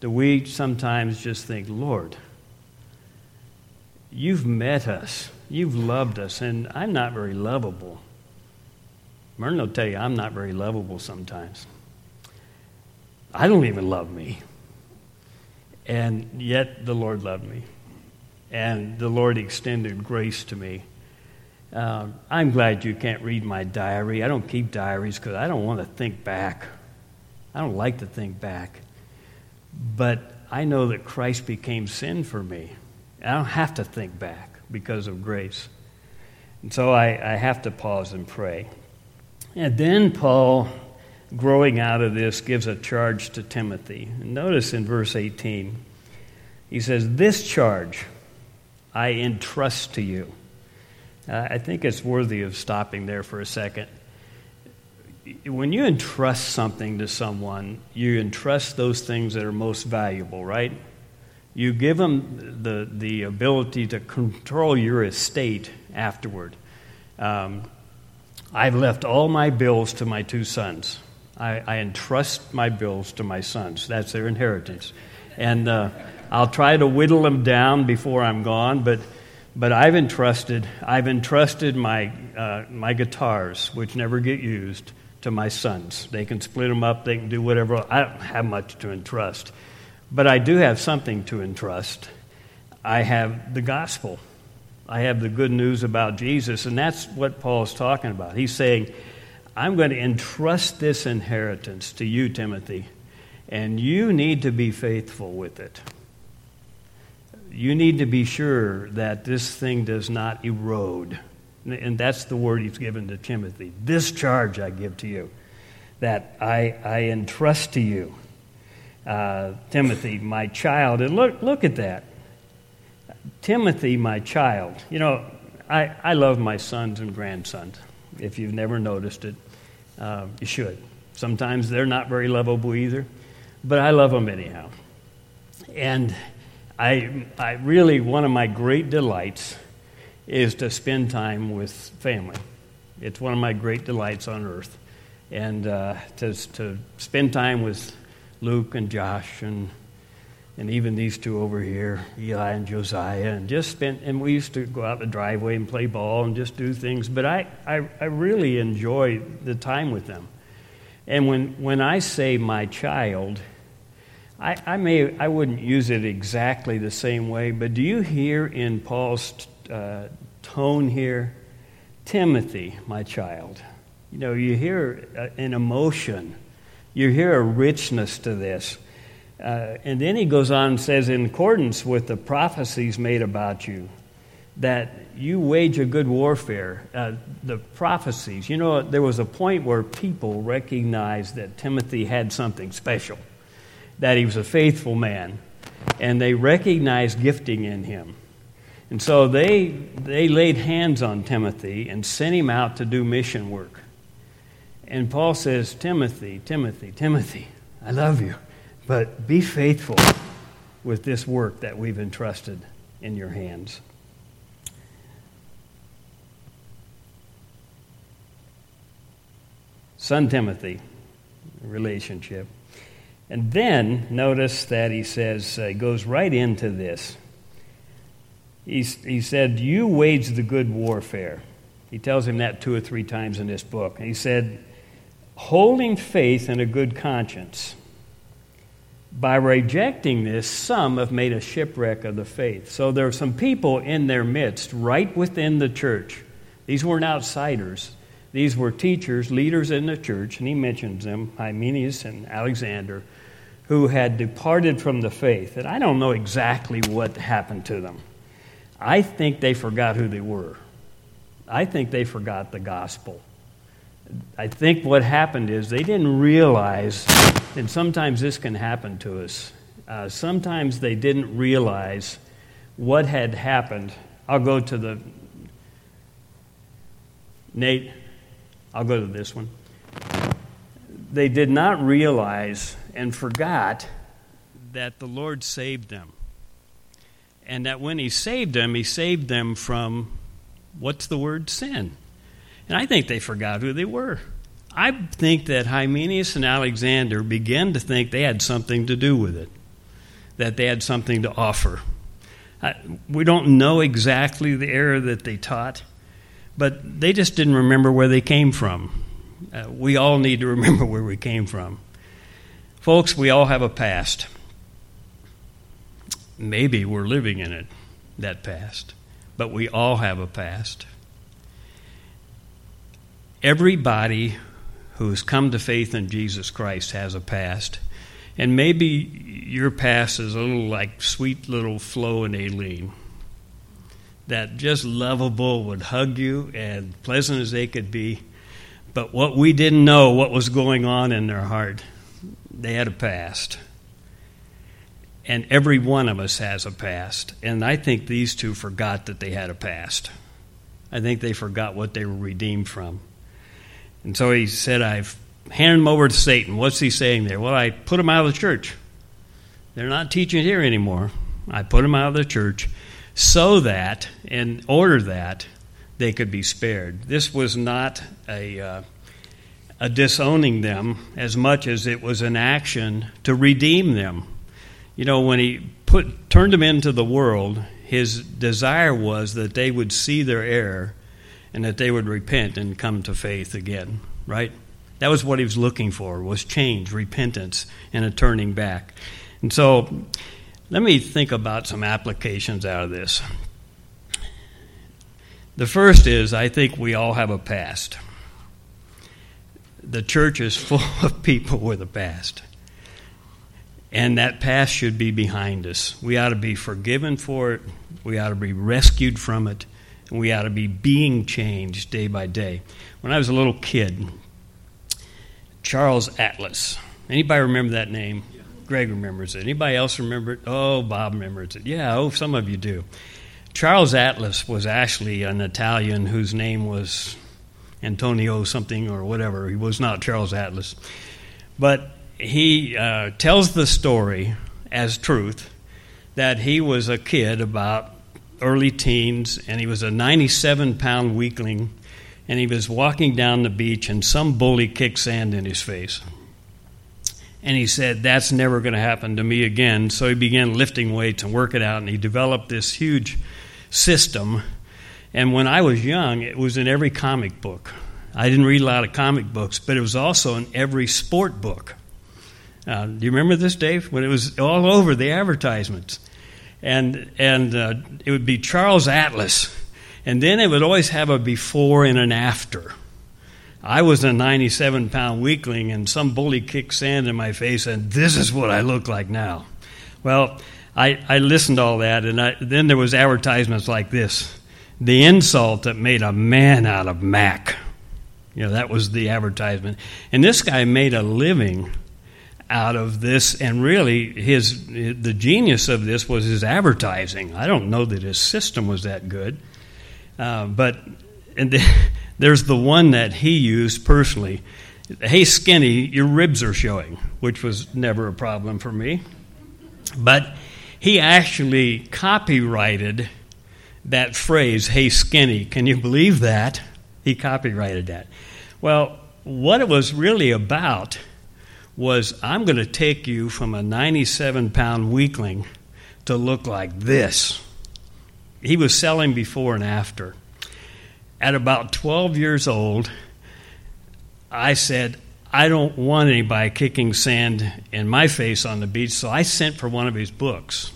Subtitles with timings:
[0.00, 2.16] Do we sometimes just think, Lord,
[4.12, 8.00] you've met us, you've loved us, and I'm not very lovable?
[9.38, 11.66] Merton will tell you, I'm not very lovable sometimes.
[13.34, 14.40] I don't even love me.
[15.86, 17.62] And yet the Lord loved me.
[18.50, 20.84] And the Lord extended grace to me.
[21.72, 24.22] Uh, I'm glad you can't read my diary.
[24.22, 26.66] I don't keep diaries because I don't want to think back.
[27.54, 28.80] I don't like to think back.
[29.96, 30.20] But
[30.50, 32.72] I know that Christ became sin for me.
[33.22, 35.68] I don't have to think back because of grace.
[36.62, 38.68] And so I, I have to pause and pray.
[39.54, 40.68] And then Paul
[41.36, 44.08] growing out of this, gives a charge to Timothy.
[44.18, 45.76] notice in verse 18,
[46.70, 48.04] he says, This charge
[48.94, 50.32] I entrust to you.
[51.28, 53.88] Uh, I think it's worthy of stopping there for a second.
[55.46, 60.72] When you entrust something to someone, you entrust those things that are most valuable, right?
[61.54, 66.56] You give them the, the ability to control your estate afterward.
[67.18, 67.64] Um,
[68.54, 70.98] I've left all my bills to my two sons.
[71.36, 73.88] I, I, entrust my bills to my sons.
[73.88, 74.92] That's their inheritance.
[75.36, 75.90] And uh,
[76.30, 79.00] I'll try to whittle them down before I'm gone, but,
[79.56, 85.48] but I've entrusted, I've entrusted my, uh, my guitars, which never get used, to my
[85.48, 86.08] sons.
[86.10, 87.84] They can split them up, they can do whatever.
[87.88, 89.52] I don't have much to entrust.
[90.14, 92.08] But I do have something to entrust.
[92.84, 94.18] I have the gospel.
[94.86, 98.36] I have the good news about Jesus, and that's what Paul's talking about.
[98.36, 98.92] He's saying,
[99.56, 102.86] I'm going to entrust this inheritance to you, Timothy.
[103.52, 105.78] and you need to be faithful with it.
[107.50, 111.20] You need to be sure that this thing does not erode.
[111.66, 113.72] And that's the word he's given to Timothy.
[113.84, 115.30] This charge I give to you,
[116.00, 118.14] that I, I entrust to you.
[119.06, 121.00] Uh, Timothy, my child.
[121.00, 122.04] And look, look at that.
[123.40, 124.76] Timothy, my child.
[124.90, 125.24] You know,
[125.68, 127.76] I, I love my sons and grandsons.
[128.18, 129.34] If you've never noticed it,
[129.98, 130.78] uh, you should.
[131.14, 133.06] Sometimes they're not very lovable either,
[133.64, 134.70] but I love them anyhow.
[135.74, 136.14] And
[136.78, 139.56] I, I really, one of my great delights
[140.26, 142.36] is to spend time with family.
[143.00, 144.78] It's one of my great delights on earth.
[145.30, 147.96] And uh, to, to spend time with
[148.42, 149.70] Luke and Josh and
[150.58, 154.52] and even these two over here, Eli and Josiah, and just spent, and we used
[154.54, 157.08] to go out the driveway and play ball and just do things.
[157.08, 160.28] But I, I, I really enjoy the time with them.
[161.06, 163.40] And when, when I say my child,
[164.38, 168.46] I, I, may, I wouldn't use it exactly the same way, but do you hear
[168.46, 169.32] in Paul's
[169.70, 170.08] uh,
[170.42, 171.34] tone here,
[172.04, 173.62] Timothy, my child?
[174.10, 176.36] You know, you hear uh, an emotion,
[176.94, 178.78] you hear a richness to this.
[179.42, 183.66] Uh, and then he goes on and says, in accordance with the prophecies made about
[183.66, 183.88] you,
[184.58, 186.86] that you wage a good warfare.
[186.94, 192.32] Uh, the prophecies, you know, there was a point where people recognized that Timothy had
[192.32, 193.18] something special,
[193.98, 195.38] that he was a faithful man,
[195.98, 198.14] and they recognized gifting in him.
[198.90, 203.50] And so they, they laid hands on Timothy and sent him out to do mission
[203.50, 203.81] work.
[204.92, 207.48] And Paul says, Timothy, Timothy, Timothy,
[207.82, 208.34] I love you.
[208.86, 209.96] But be faithful
[210.84, 212.60] with this work that we've entrusted
[213.00, 213.80] in your hands.
[219.96, 220.78] Son Timothy,
[221.62, 222.46] relationship.
[223.30, 227.16] And then notice that he says, uh, he goes right into this.
[228.66, 231.42] He's, he said, You wage the good warfare.
[231.90, 233.98] He tells him that two or three times in this book.
[233.98, 234.62] He said,
[235.42, 237.74] Holding faith and a good conscience.
[239.10, 242.70] By rejecting this, some have made a shipwreck of the faith.
[242.70, 246.22] So there are some people in their midst, right within the church.
[246.66, 247.90] These weren't outsiders.
[248.30, 253.02] These were teachers, leaders in the church, and he mentions them, Hymenaeus and Alexander,
[253.64, 255.56] who had departed from the faith.
[255.56, 257.98] And I don't know exactly what happened to them.
[258.80, 260.56] I think they forgot who they were.
[261.48, 263.20] I think they forgot the gospel.
[264.36, 267.06] I think what happened is they didn't realize,
[267.56, 269.52] and sometimes this can happen to us,
[269.88, 272.18] uh, sometimes they didn't realize
[272.76, 273.92] what had happened.
[274.28, 274.98] I'll go to the.
[277.54, 277.90] Nate,
[278.72, 279.50] I'll go to this one.
[281.12, 283.86] They did not realize and forgot
[284.72, 286.14] that the Lord saved them.
[287.46, 290.18] And that when He saved them, He saved them from
[290.78, 291.50] what's the word?
[291.50, 291.96] Sin.
[292.68, 294.20] And I think they forgot who they were.
[294.74, 299.36] I think that Hymenaeus and Alexander began to think they had something to do with
[299.36, 299.50] it,
[300.38, 301.80] that they had something to offer.
[303.08, 305.82] we don't know exactly the error that they taught,
[306.56, 309.04] but they just didn't remember where they came from.
[309.52, 311.78] Uh, we all need to remember where we came from.
[312.80, 314.26] Folks, we all have a past.
[316.38, 317.66] Maybe we're living in it,
[318.18, 318.94] that past,
[319.36, 320.86] but we all have a past.
[323.42, 324.36] Everybody
[324.94, 327.80] who's come to faith in Jesus Christ has a past.
[328.38, 332.92] And maybe your past is a little like sweet little Flo and Aileen
[334.28, 338.22] that just lovable would hug you and pleasant as they could be.
[338.94, 341.82] But what we didn't know, what was going on in their heart,
[342.50, 343.58] they had a past.
[345.26, 347.34] And every one of us has a past.
[347.42, 350.10] And I think these two forgot that they had a past.
[350.90, 353.00] I think they forgot what they were redeemed from.
[354.04, 355.16] And so he said, I've
[355.50, 356.56] handed them over to Satan.
[356.56, 357.40] What's he saying there?
[357.40, 358.74] Well, I put them out of the church.
[359.74, 361.10] They're not teaching here anymore.
[361.48, 362.68] I put them out of the church
[363.14, 365.46] so that, in order that,
[365.98, 367.04] they could be spared.
[367.04, 368.82] This was not a, uh,
[369.78, 374.26] a disowning them as much as it was an action to redeem them.
[374.96, 379.70] You know, when he put, turned them into the world, his desire was that they
[379.70, 380.94] would see their error
[381.54, 384.52] and that they would repent and come to faith again, right?
[384.98, 388.94] That was what he was looking for, was change, repentance, and a turning back.
[389.42, 390.04] And so
[390.70, 393.20] let me think about some applications out of this.
[395.56, 397.98] The first is I think we all have a past.
[399.82, 402.42] The church is full of people with a past.
[403.90, 406.00] And that past should be behind us.
[406.02, 407.60] We ought to be forgiven for it.
[408.02, 409.66] We ought to be rescued from it.
[410.12, 412.60] And we ought to be being changed day by day.
[413.00, 414.08] When I was a little kid,
[415.62, 416.76] Charles Atlas.
[417.08, 418.22] Anybody remember that name?
[418.66, 419.40] Greg remembers it.
[419.40, 420.40] Anybody else remember it?
[420.46, 421.66] Oh, Bob remembers it.
[421.66, 422.84] Yeah, oh, some of you do.
[423.54, 427.16] Charles Atlas was actually an Italian whose name was
[427.82, 429.48] Antonio something or whatever.
[429.48, 430.76] He was not Charles Atlas.
[431.58, 431.88] But
[432.18, 434.34] he uh, tells the story
[434.70, 435.48] as truth
[436.16, 437.91] that he was a kid about
[438.42, 441.70] early teens and he was a 97 pound weakling
[442.28, 446.00] and he was walking down the beach and some bully kicked sand in his face.
[447.42, 449.90] And he said, That's never going to happen to me again.
[449.90, 453.18] So he began lifting weights and working out and he developed this huge
[453.70, 454.42] system.
[455.12, 457.72] And when I was young, it was in every comic book.
[458.14, 461.40] I didn't read a lot of comic books, but it was also in every sport
[461.40, 461.74] book.
[462.66, 463.90] Uh, do you remember this, Dave?
[463.90, 465.98] When it was all over the advertisements,
[466.62, 469.54] and and uh, it would be Charles Atlas,
[470.06, 472.72] and then it would always have a before and an after.
[473.64, 477.90] I was a 97 pound weakling, and some bully kicked sand in my face, and
[477.90, 479.46] this is what I look like now.
[480.02, 480.40] Well,
[480.74, 484.36] I, I listened to all that, and I, then there was advertisements like this:
[484.80, 487.56] the insult that made a man out of Mac.
[488.34, 489.78] You know, that was the advertisement.
[490.10, 491.70] And this guy made a living
[492.52, 497.34] out of this, and really, his the genius of this was his advertising.
[497.34, 499.38] I don't know that his system was that good,
[500.18, 500.78] uh, but
[501.36, 501.66] and the,
[502.18, 504.42] there's the one that he used personally.
[505.00, 509.00] Hey, skinny, your ribs are showing, which was never a problem for me.
[509.96, 510.34] But
[510.78, 513.08] he actually copyrighted
[513.86, 515.46] that phrase, hey, skinny.
[515.46, 516.60] Can you believe that?
[517.02, 518.08] He copyrighted that.
[518.60, 520.98] Well, what it was really about
[521.76, 525.46] was I'm going to take you from a 97 pound weakling
[526.04, 527.42] to look like this.
[528.42, 530.14] He was selling before and after.
[531.20, 532.90] At about 12 years old,
[534.30, 534.98] I said,
[535.32, 539.56] I don't want anybody kicking sand in my face on the beach, so I sent
[539.56, 540.72] for one of his books.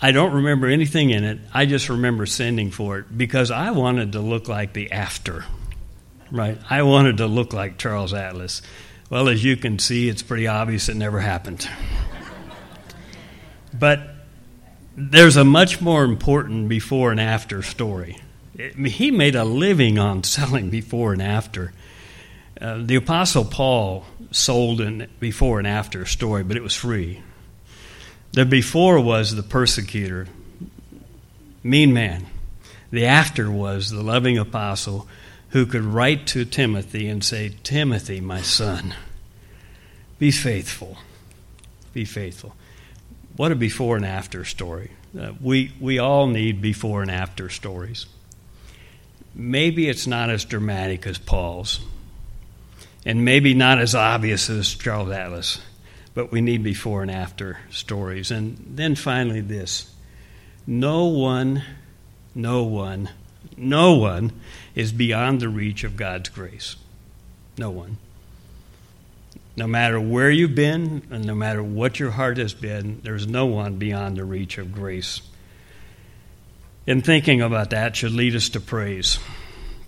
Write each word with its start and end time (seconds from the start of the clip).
I 0.00 0.12
don't 0.12 0.32
remember 0.32 0.66
anything 0.66 1.10
in 1.10 1.24
it. 1.24 1.38
I 1.54 1.64
just 1.64 1.88
remember 1.88 2.26
sending 2.26 2.70
for 2.70 2.98
it 2.98 3.16
because 3.16 3.50
I 3.50 3.70
wanted 3.70 4.12
to 4.12 4.20
look 4.20 4.48
like 4.48 4.72
the 4.72 4.92
after. 4.92 5.44
Right? 6.30 6.58
I 6.68 6.82
wanted 6.82 7.18
to 7.18 7.26
look 7.26 7.52
like 7.52 7.78
Charles 7.78 8.12
Atlas. 8.12 8.62
Well, 9.12 9.28
as 9.28 9.44
you 9.44 9.58
can 9.58 9.78
see, 9.78 10.08
it's 10.08 10.22
pretty 10.22 10.46
obvious 10.46 10.88
it 10.88 10.96
never 10.96 11.20
happened. 11.20 11.68
but 13.78 14.00
there's 14.96 15.36
a 15.36 15.44
much 15.44 15.82
more 15.82 16.02
important 16.02 16.70
before 16.70 17.10
and 17.10 17.20
after 17.20 17.60
story. 17.60 18.16
It, 18.54 18.74
he 18.74 19.10
made 19.10 19.34
a 19.34 19.44
living 19.44 19.98
on 19.98 20.24
selling 20.24 20.70
before 20.70 21.12
and 21.12 21.20
after. 21.20 21.74
Uh, 22.58 22.78
the 22.80 22.94
Apostle 22.94 23.44
Paul 23.44 24.06
sold 24.30 24.80
a 24.80 25.08
before 25.20 25.58
and 25.58 25.68
after 25.68 26.06
story, 26.06 26.42
but 26.42 26.56
it 26.56 26.62
was 26.62 26.74
free. 26.74 27.20
The 28.32 28.46
before 28.46 28.98
was 28.98 29.34
the 29.34 29.42
persecutor, 29.42 30.26
mean 31.62 31.92
man. 31.92 32.28
The 32.90 33.04
after 33.04 33.50
was 33.50 33.90
the 33.90 34.02
loving 34.02 34.38
apostle 34.38 35.06
who 35.52 35.66
could 35.66 35.84
write 35.84 36.26
to 36.26 36.44
Timothy 36.44 37.08
and 37.08 37.24
say, 37.24 37.54
Timothy, 37.62 38.20
my 38.20 38.42
son, 38.42 38.94
be 40.18 40.30
faithful. 40.30 40.98
Be 41.92 42.04
faithful. 42.04 42.54
What 43.36 43.52
a 43.52 43.54
before 43.54 43.96
and 43.96 44.04
after 44.04 44.44
story. 44.44 44.90
Uh, 45.18 45.32
we, 45.40 45.72
we 45.80 45.98
all 45.98 46.26
need 46.26 46.60
before 46.60 47.02
and 47.02 47.10
after 47.10 47.48
stories. 47.48 48.06
Maybe 49.34 49.88
it's 49.88 50.06
not 50.06 50.30
as 50.30 50.44
dramatic 50.44 51.06
as 51.06 51.18
Paul's, 51.18 51.80
and 53.04 53.24
maybe 53.24 53.54
not 53.54 53.78
as 53.78 53.94
obvious 53.94 54.50
as 54.50 54.74
Charles 54.74 55.10
Atlas 55.10 55.58
but 56.14 56.30
we 56.30 56.40
need 56.40 56.62
before 56.62 57.02
and 57.02 57.10
after 57.10 57.58
stories. 57.70 58.30
And 58.30 58.62
then 58.76 58.94
finally, 58.94 59.40
this 59.40 59.90
no 60.66 61.06
one, 61.06 61.62
no 62.34 62.64
one, 62.64 63.10
no 63.56 63.94
one 63.94 64.32
is 64.74 64.92
beyond 64.92 65.40
the 65.40 65.48
reach 65.48 65.84
of 65.84 65.96
God's 65.96 66.28
grace. 66.28 66.76
No 67.58 67.70
one. 67.70 67.98
No 69.56 69.66
matter 69.66 70.00
where 70.00 70.30
you've 70.30 70.54
been, 70.54 71.02
and 71.10 71.26
no 71.26 71.34
matter 71.34 71.62
what 71.62 72.00
your 72.00 72.12
heart 72.12 72.38
has 72.38 72.54
been, 72.54 73.00
there's 73.02 73.26
no 73.26 73.46
one 73.46 73.76
beyond 73.76 74.16
the 74.16 74.24
reach 74.24 74.56
of 74.56 74.72
grace. 74.72 75.20
And 76.86 77.04
thinking 77.04 77.42
about 77.42 77.70
that 77.70 77.94
should 77.94 78.12
lead 78.12 78.34
us 78.34 78.48
to 78.50 78.60
praise, 78.60 79.18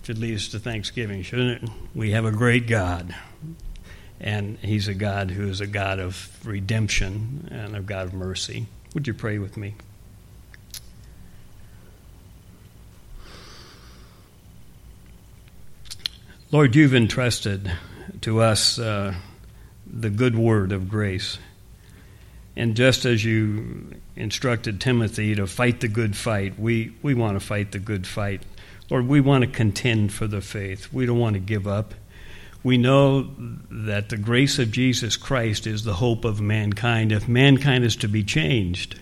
should 0.03 0.19
lead 0.19 0.35
us 0.35 0.47
to 0.49 0.59
thanksgiving, 0.59 1.23
shouldn't 1.23 1.63
it? 1.63 1.69
We 1.95 2.11
have 2.11 2.25
a 2.25 2.31
great 2.31 2.67
God 2.67 3.15
and 4.19 4.57
He's 4.59 4.87
a 4.87 4.93
God 4.93 5.31
who 5.31 5.47
is 5.47 5.61
a 5.61 5.67
God 5.67 5.99
of 5.99 6.29
redemption 6.45 7.47
and 7.51 7.75
a 7.75 7.81
God 7.81 8.07
of 8.07 8.13
mercy. 8.13 8.67
Would 8.93 9.07
you 9.07 9.13
pray 9.13 9.37
with 9.37 9.57
me? 9.57 9.75
Lord, 16.55 16.73
you've 16.73 16.95
entrusted 16.95 17.69
to 18.21 18.39
us 18.39 18.79
uh, 18.79 19.13
the 19.85 20.09
good 20.09 20.37
word 20.37 20.71
of 20.71 20.87
grace. 20.87 21.37
And 22.55 22.77
just 22.77 23.03
as 23.03 23.25
you 23.25 23.91
instructed 24.15 24.79
Timothy 24.79 25.35
to 25.35 25.47
fight 25.47 25.81
the 25.81 25.89
good 25.89 26.15
fight, 26.15 26.57
we, 26.57 26.95
we 27.01 27.13
want 27.13 27.37
to 27.37 27.45
fight 27.45 27.73
the 27.73 27.79
good 27.79 28.07
fight. 28.07 28.43
Lord, 28.89 29.05
we 29.05 29.19
want 29.19 29.41
to 29.43 29.49
contend 29.49 30.13
for 30.13 30.27
the 30.27 30.39
faith. 30.39 30.93
We 30.93 31.05
don't 31.05 31.19
want 31.19 31.33
to 31.33 31.41
give 31.41 31.67
up 31.67 31.93
we 32.63 32.77
know 32.77 33.29
that 33.69 34.07
the 34.07 34.17
grace 34.17 34.57
of 34.57 34.71
Jesus 34.71 35.17
Christ 35.17 35.67
is 35.67 35.83
the 35.83 35.95
hope 35.95 36.23
of 36.23 36.39
mankind. 36.39 37.11
If 37.11 37.27
mankind 37.27 37.83
is 37.83 37.97
to 37.97 38.07
be 38.07 38.23
changed, 38.23 38.97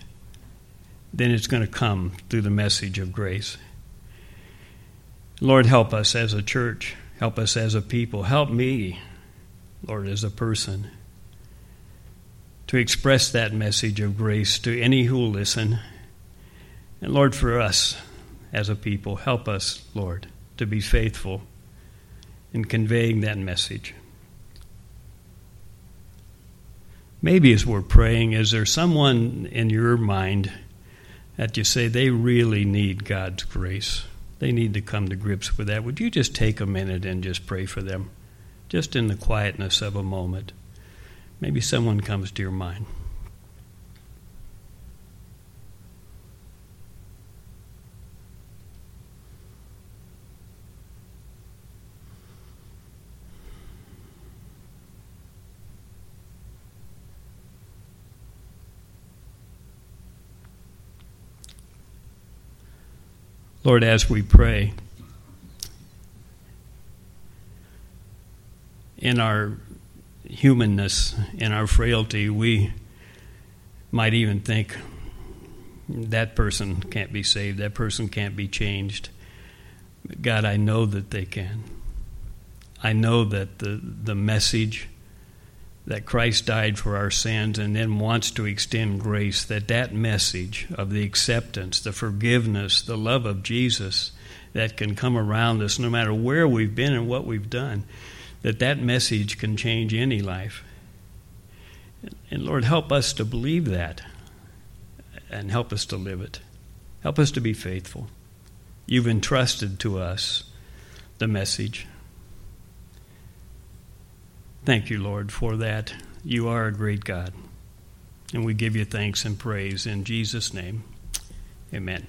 then 1.14 1.30
it's 1.30 1.46
going 1.46 1.62
to 1.62 1.70
come 1.70 2.12
through 2.28 2.42
the 2.42 2.50
message 2.50 2.98
of 2.98 3.12
grace. 3.12 3.56
Lord, 5.40 5.66
help 5.66 5.94
us 5.94 6.16
as 6.16 6.34
a 6.34 6.42
church. 6.42 6.96
Help 7.18 7.38
us 7.38 7.56
as 7.56 7.74
a 7.74 7.82
people. 7.82 8.24
Help 8.24 8.50
me, 8.50 9.00
Lord, 9.86 10.08
as 10.08 10.24
a 10.24 10.30
person, 10.30 10.88
to 12.66 12.76
express 12.76 13.30
that 13.30 13.52
message 13.52 14.00
of 14.00 14.16
grace 14.16 14.58
to 14.60 14.80
any 14.80 15.04
who 15.04 15.16
will 15.16 15.30
listen. 15.30 15.78
And 17.00 17.12
Lord, 17.12 17.34
for 17.34 17.60
us 17.60 17.96
as 18.52 18.68
a 18.68 18.74
people, 18.74 19.16
help 19.16 19.48
us, 19.48 19.84
Lord, 19.94 20.26
to 20.56 20.66
be 20.66 20.80
faithful 20.80 21.42
in 22.52 22.64
conveying 22.64 23.20
that 23.20 23.38
message. 23.38 23.94
Maybe 27.20 27.52
as 27.52 27.64
we're 27.64 27.82
praying, 27.82 28.32
is 28.32 28.50
there 28.50 28.66
someone 28.66 29.48
in 29.50 29.70
your 29.70 29.96
mind 29.96 30.52
that 31.36 31.56
you 31.56 31.64
say 31.64 31.88
they 31.88 32.10
really 32.10 32.64
need 32.64 33.04
God's 33.04 33.44
grace? 33.44 34.04
They 34.44 34.52
need 34.52 34.74
to 34.74 34.82
come 34.82 35.08
to 35.08 35.16
grips 35.16 35.56
with 35.56 35.68
that. 35.68 35.84
Would 35.84 36.00
you 36.00 36.10
just 36.10 36.34
take 36.34 36.60
a 36.60 36.66
minute 36.66 37.06
and 37.06 37.24
just 37.24 37.46
pray 37.46 37.64
for 37.64 37.80
them, 37.80 38.10
just 38.68 38.94
in 38.94 39.06
the 39.06 39.14
quietness 39.14 39.80
of 39.80 39.96
a 39.96 40.02
moment? 40.02 40.52
Maybe 41.40 41.62
someone 41.62 42.02
comes 42.02 42.30
to 42.32 42.42
your 42.42 42.50
mind. 42.50 42.84
Lord, 63.64 63.82
as 63.82 64.10
we 64.10 64.20
pray, 64.20 64.74
in 68.98 69.18
our 69.18 69.56
humanness, 70.28 71.14
in 71.32 71.50
our 71.50 71.66
frailty, 71.66 72.28
we 72.28 72.74
might 73.90 74.12
even 74.12 74.40
think 74.40 74.76
that 75.88 76.36
person 76.36 76.76
can't 76.82 77.10
be 77.10 77.22
saved, 77.22 77.56
that 77.56 77.72
person 77.72 78.10
can't 78.10 78.36
be 78.36 78.48
changed. 78.48 79.08
But 80.04 80.20
God, 80.20 80.44
I 80.44 80.58
know 80.58 80.84
that 80.84 81.10
they 81.10 81.24
can. 81.24 81.64
I 82.82 82.92
know 82.92 83.24
that 83.24 83.60
the, 83.60 83.80
the 83.82 84.14
message 84.14 84.90
that 85.86 86.06
Christ 86.06 86.46
died 86.46 86.78
for 86.78 86.96
our 86.96 87.10
sins 87.10 87.58
and 87.58 87.76
then 87.76 87.98
wants 87.98 88.30
to 88.32 88.46
extend 88.46 89.00
grace, 89.00 89.44
that 89.44 89.68
that 89.68 89.94
message 89.94 90.66
of 90.74 90.90
the 90.90 91.04
acceptance, 91.04 91.80
the 91.80 91.92
forgiveness, 91.92 92.80
the 92.80 92.96
love 92.96 93.26
of 93.26 93.42
Jesus 93.42 94.12
that 94.54 94.76
can 94.76 94.94
come 94.94 95.16
around 95.16 95.60
us 95.62 95.78
no 95.78 95.90
matter 95.90 96.14
where 96.14 96.48
we've 96.48 96.74
been 96.74 96.94
and 96.94 97.08
what 97.08 97.26
we've 97.26 97.50
done, 97.50 97.84
that 98.42 98.60
that 98.60 98.78
message 98.78 99.38
can 99.38 99.56
change 99.56 99.92
any 99.92 100.20
life. 100.20 100.64
And 102.30 102.42
Lord, 102.42 102.64
help 102.64 102.90
us 102.92 103.12
to 103.14 103.24
believe 103.24 103.66
that 103.66 104.02
and 105.30 105.50
help 105.50 105.72
us 105.72 105.84
to 105.86 105.96
live 105.96 106.20
it. 106.20 106.40
Help 107.02 107.18
us 107.18 107.30
to 107.32 107.40
be 107.40 107.52
faithful. 107.52 108.06
You've 108.86 109.08
entrusted 109.08 109.80
to 109.80 109.98
us 109.98 110.44
the 111.18 111.26
message. 111.26 111.86
Thank 114.64 114.88
you, 114.88 115.02
Lord, 115.02 115.30
for 115.30 115.56
that. 115.56 115.94
You 116.24 116.48
are 116.48 116.66
a 116.66 116.72
great 116.72 117.04
God. 117.04 117.34
And 118.32 118.44
we 118.44 118.54
give 118.54 118.74
you 118.74 118.84
thanks 118.84 119.24
and 119.24 119.38
praise 119.38 119.86
in 119.86 120.04
Jesus' 120.04 120.54
name. 120.54 120.84
Amen. 121.72 122.06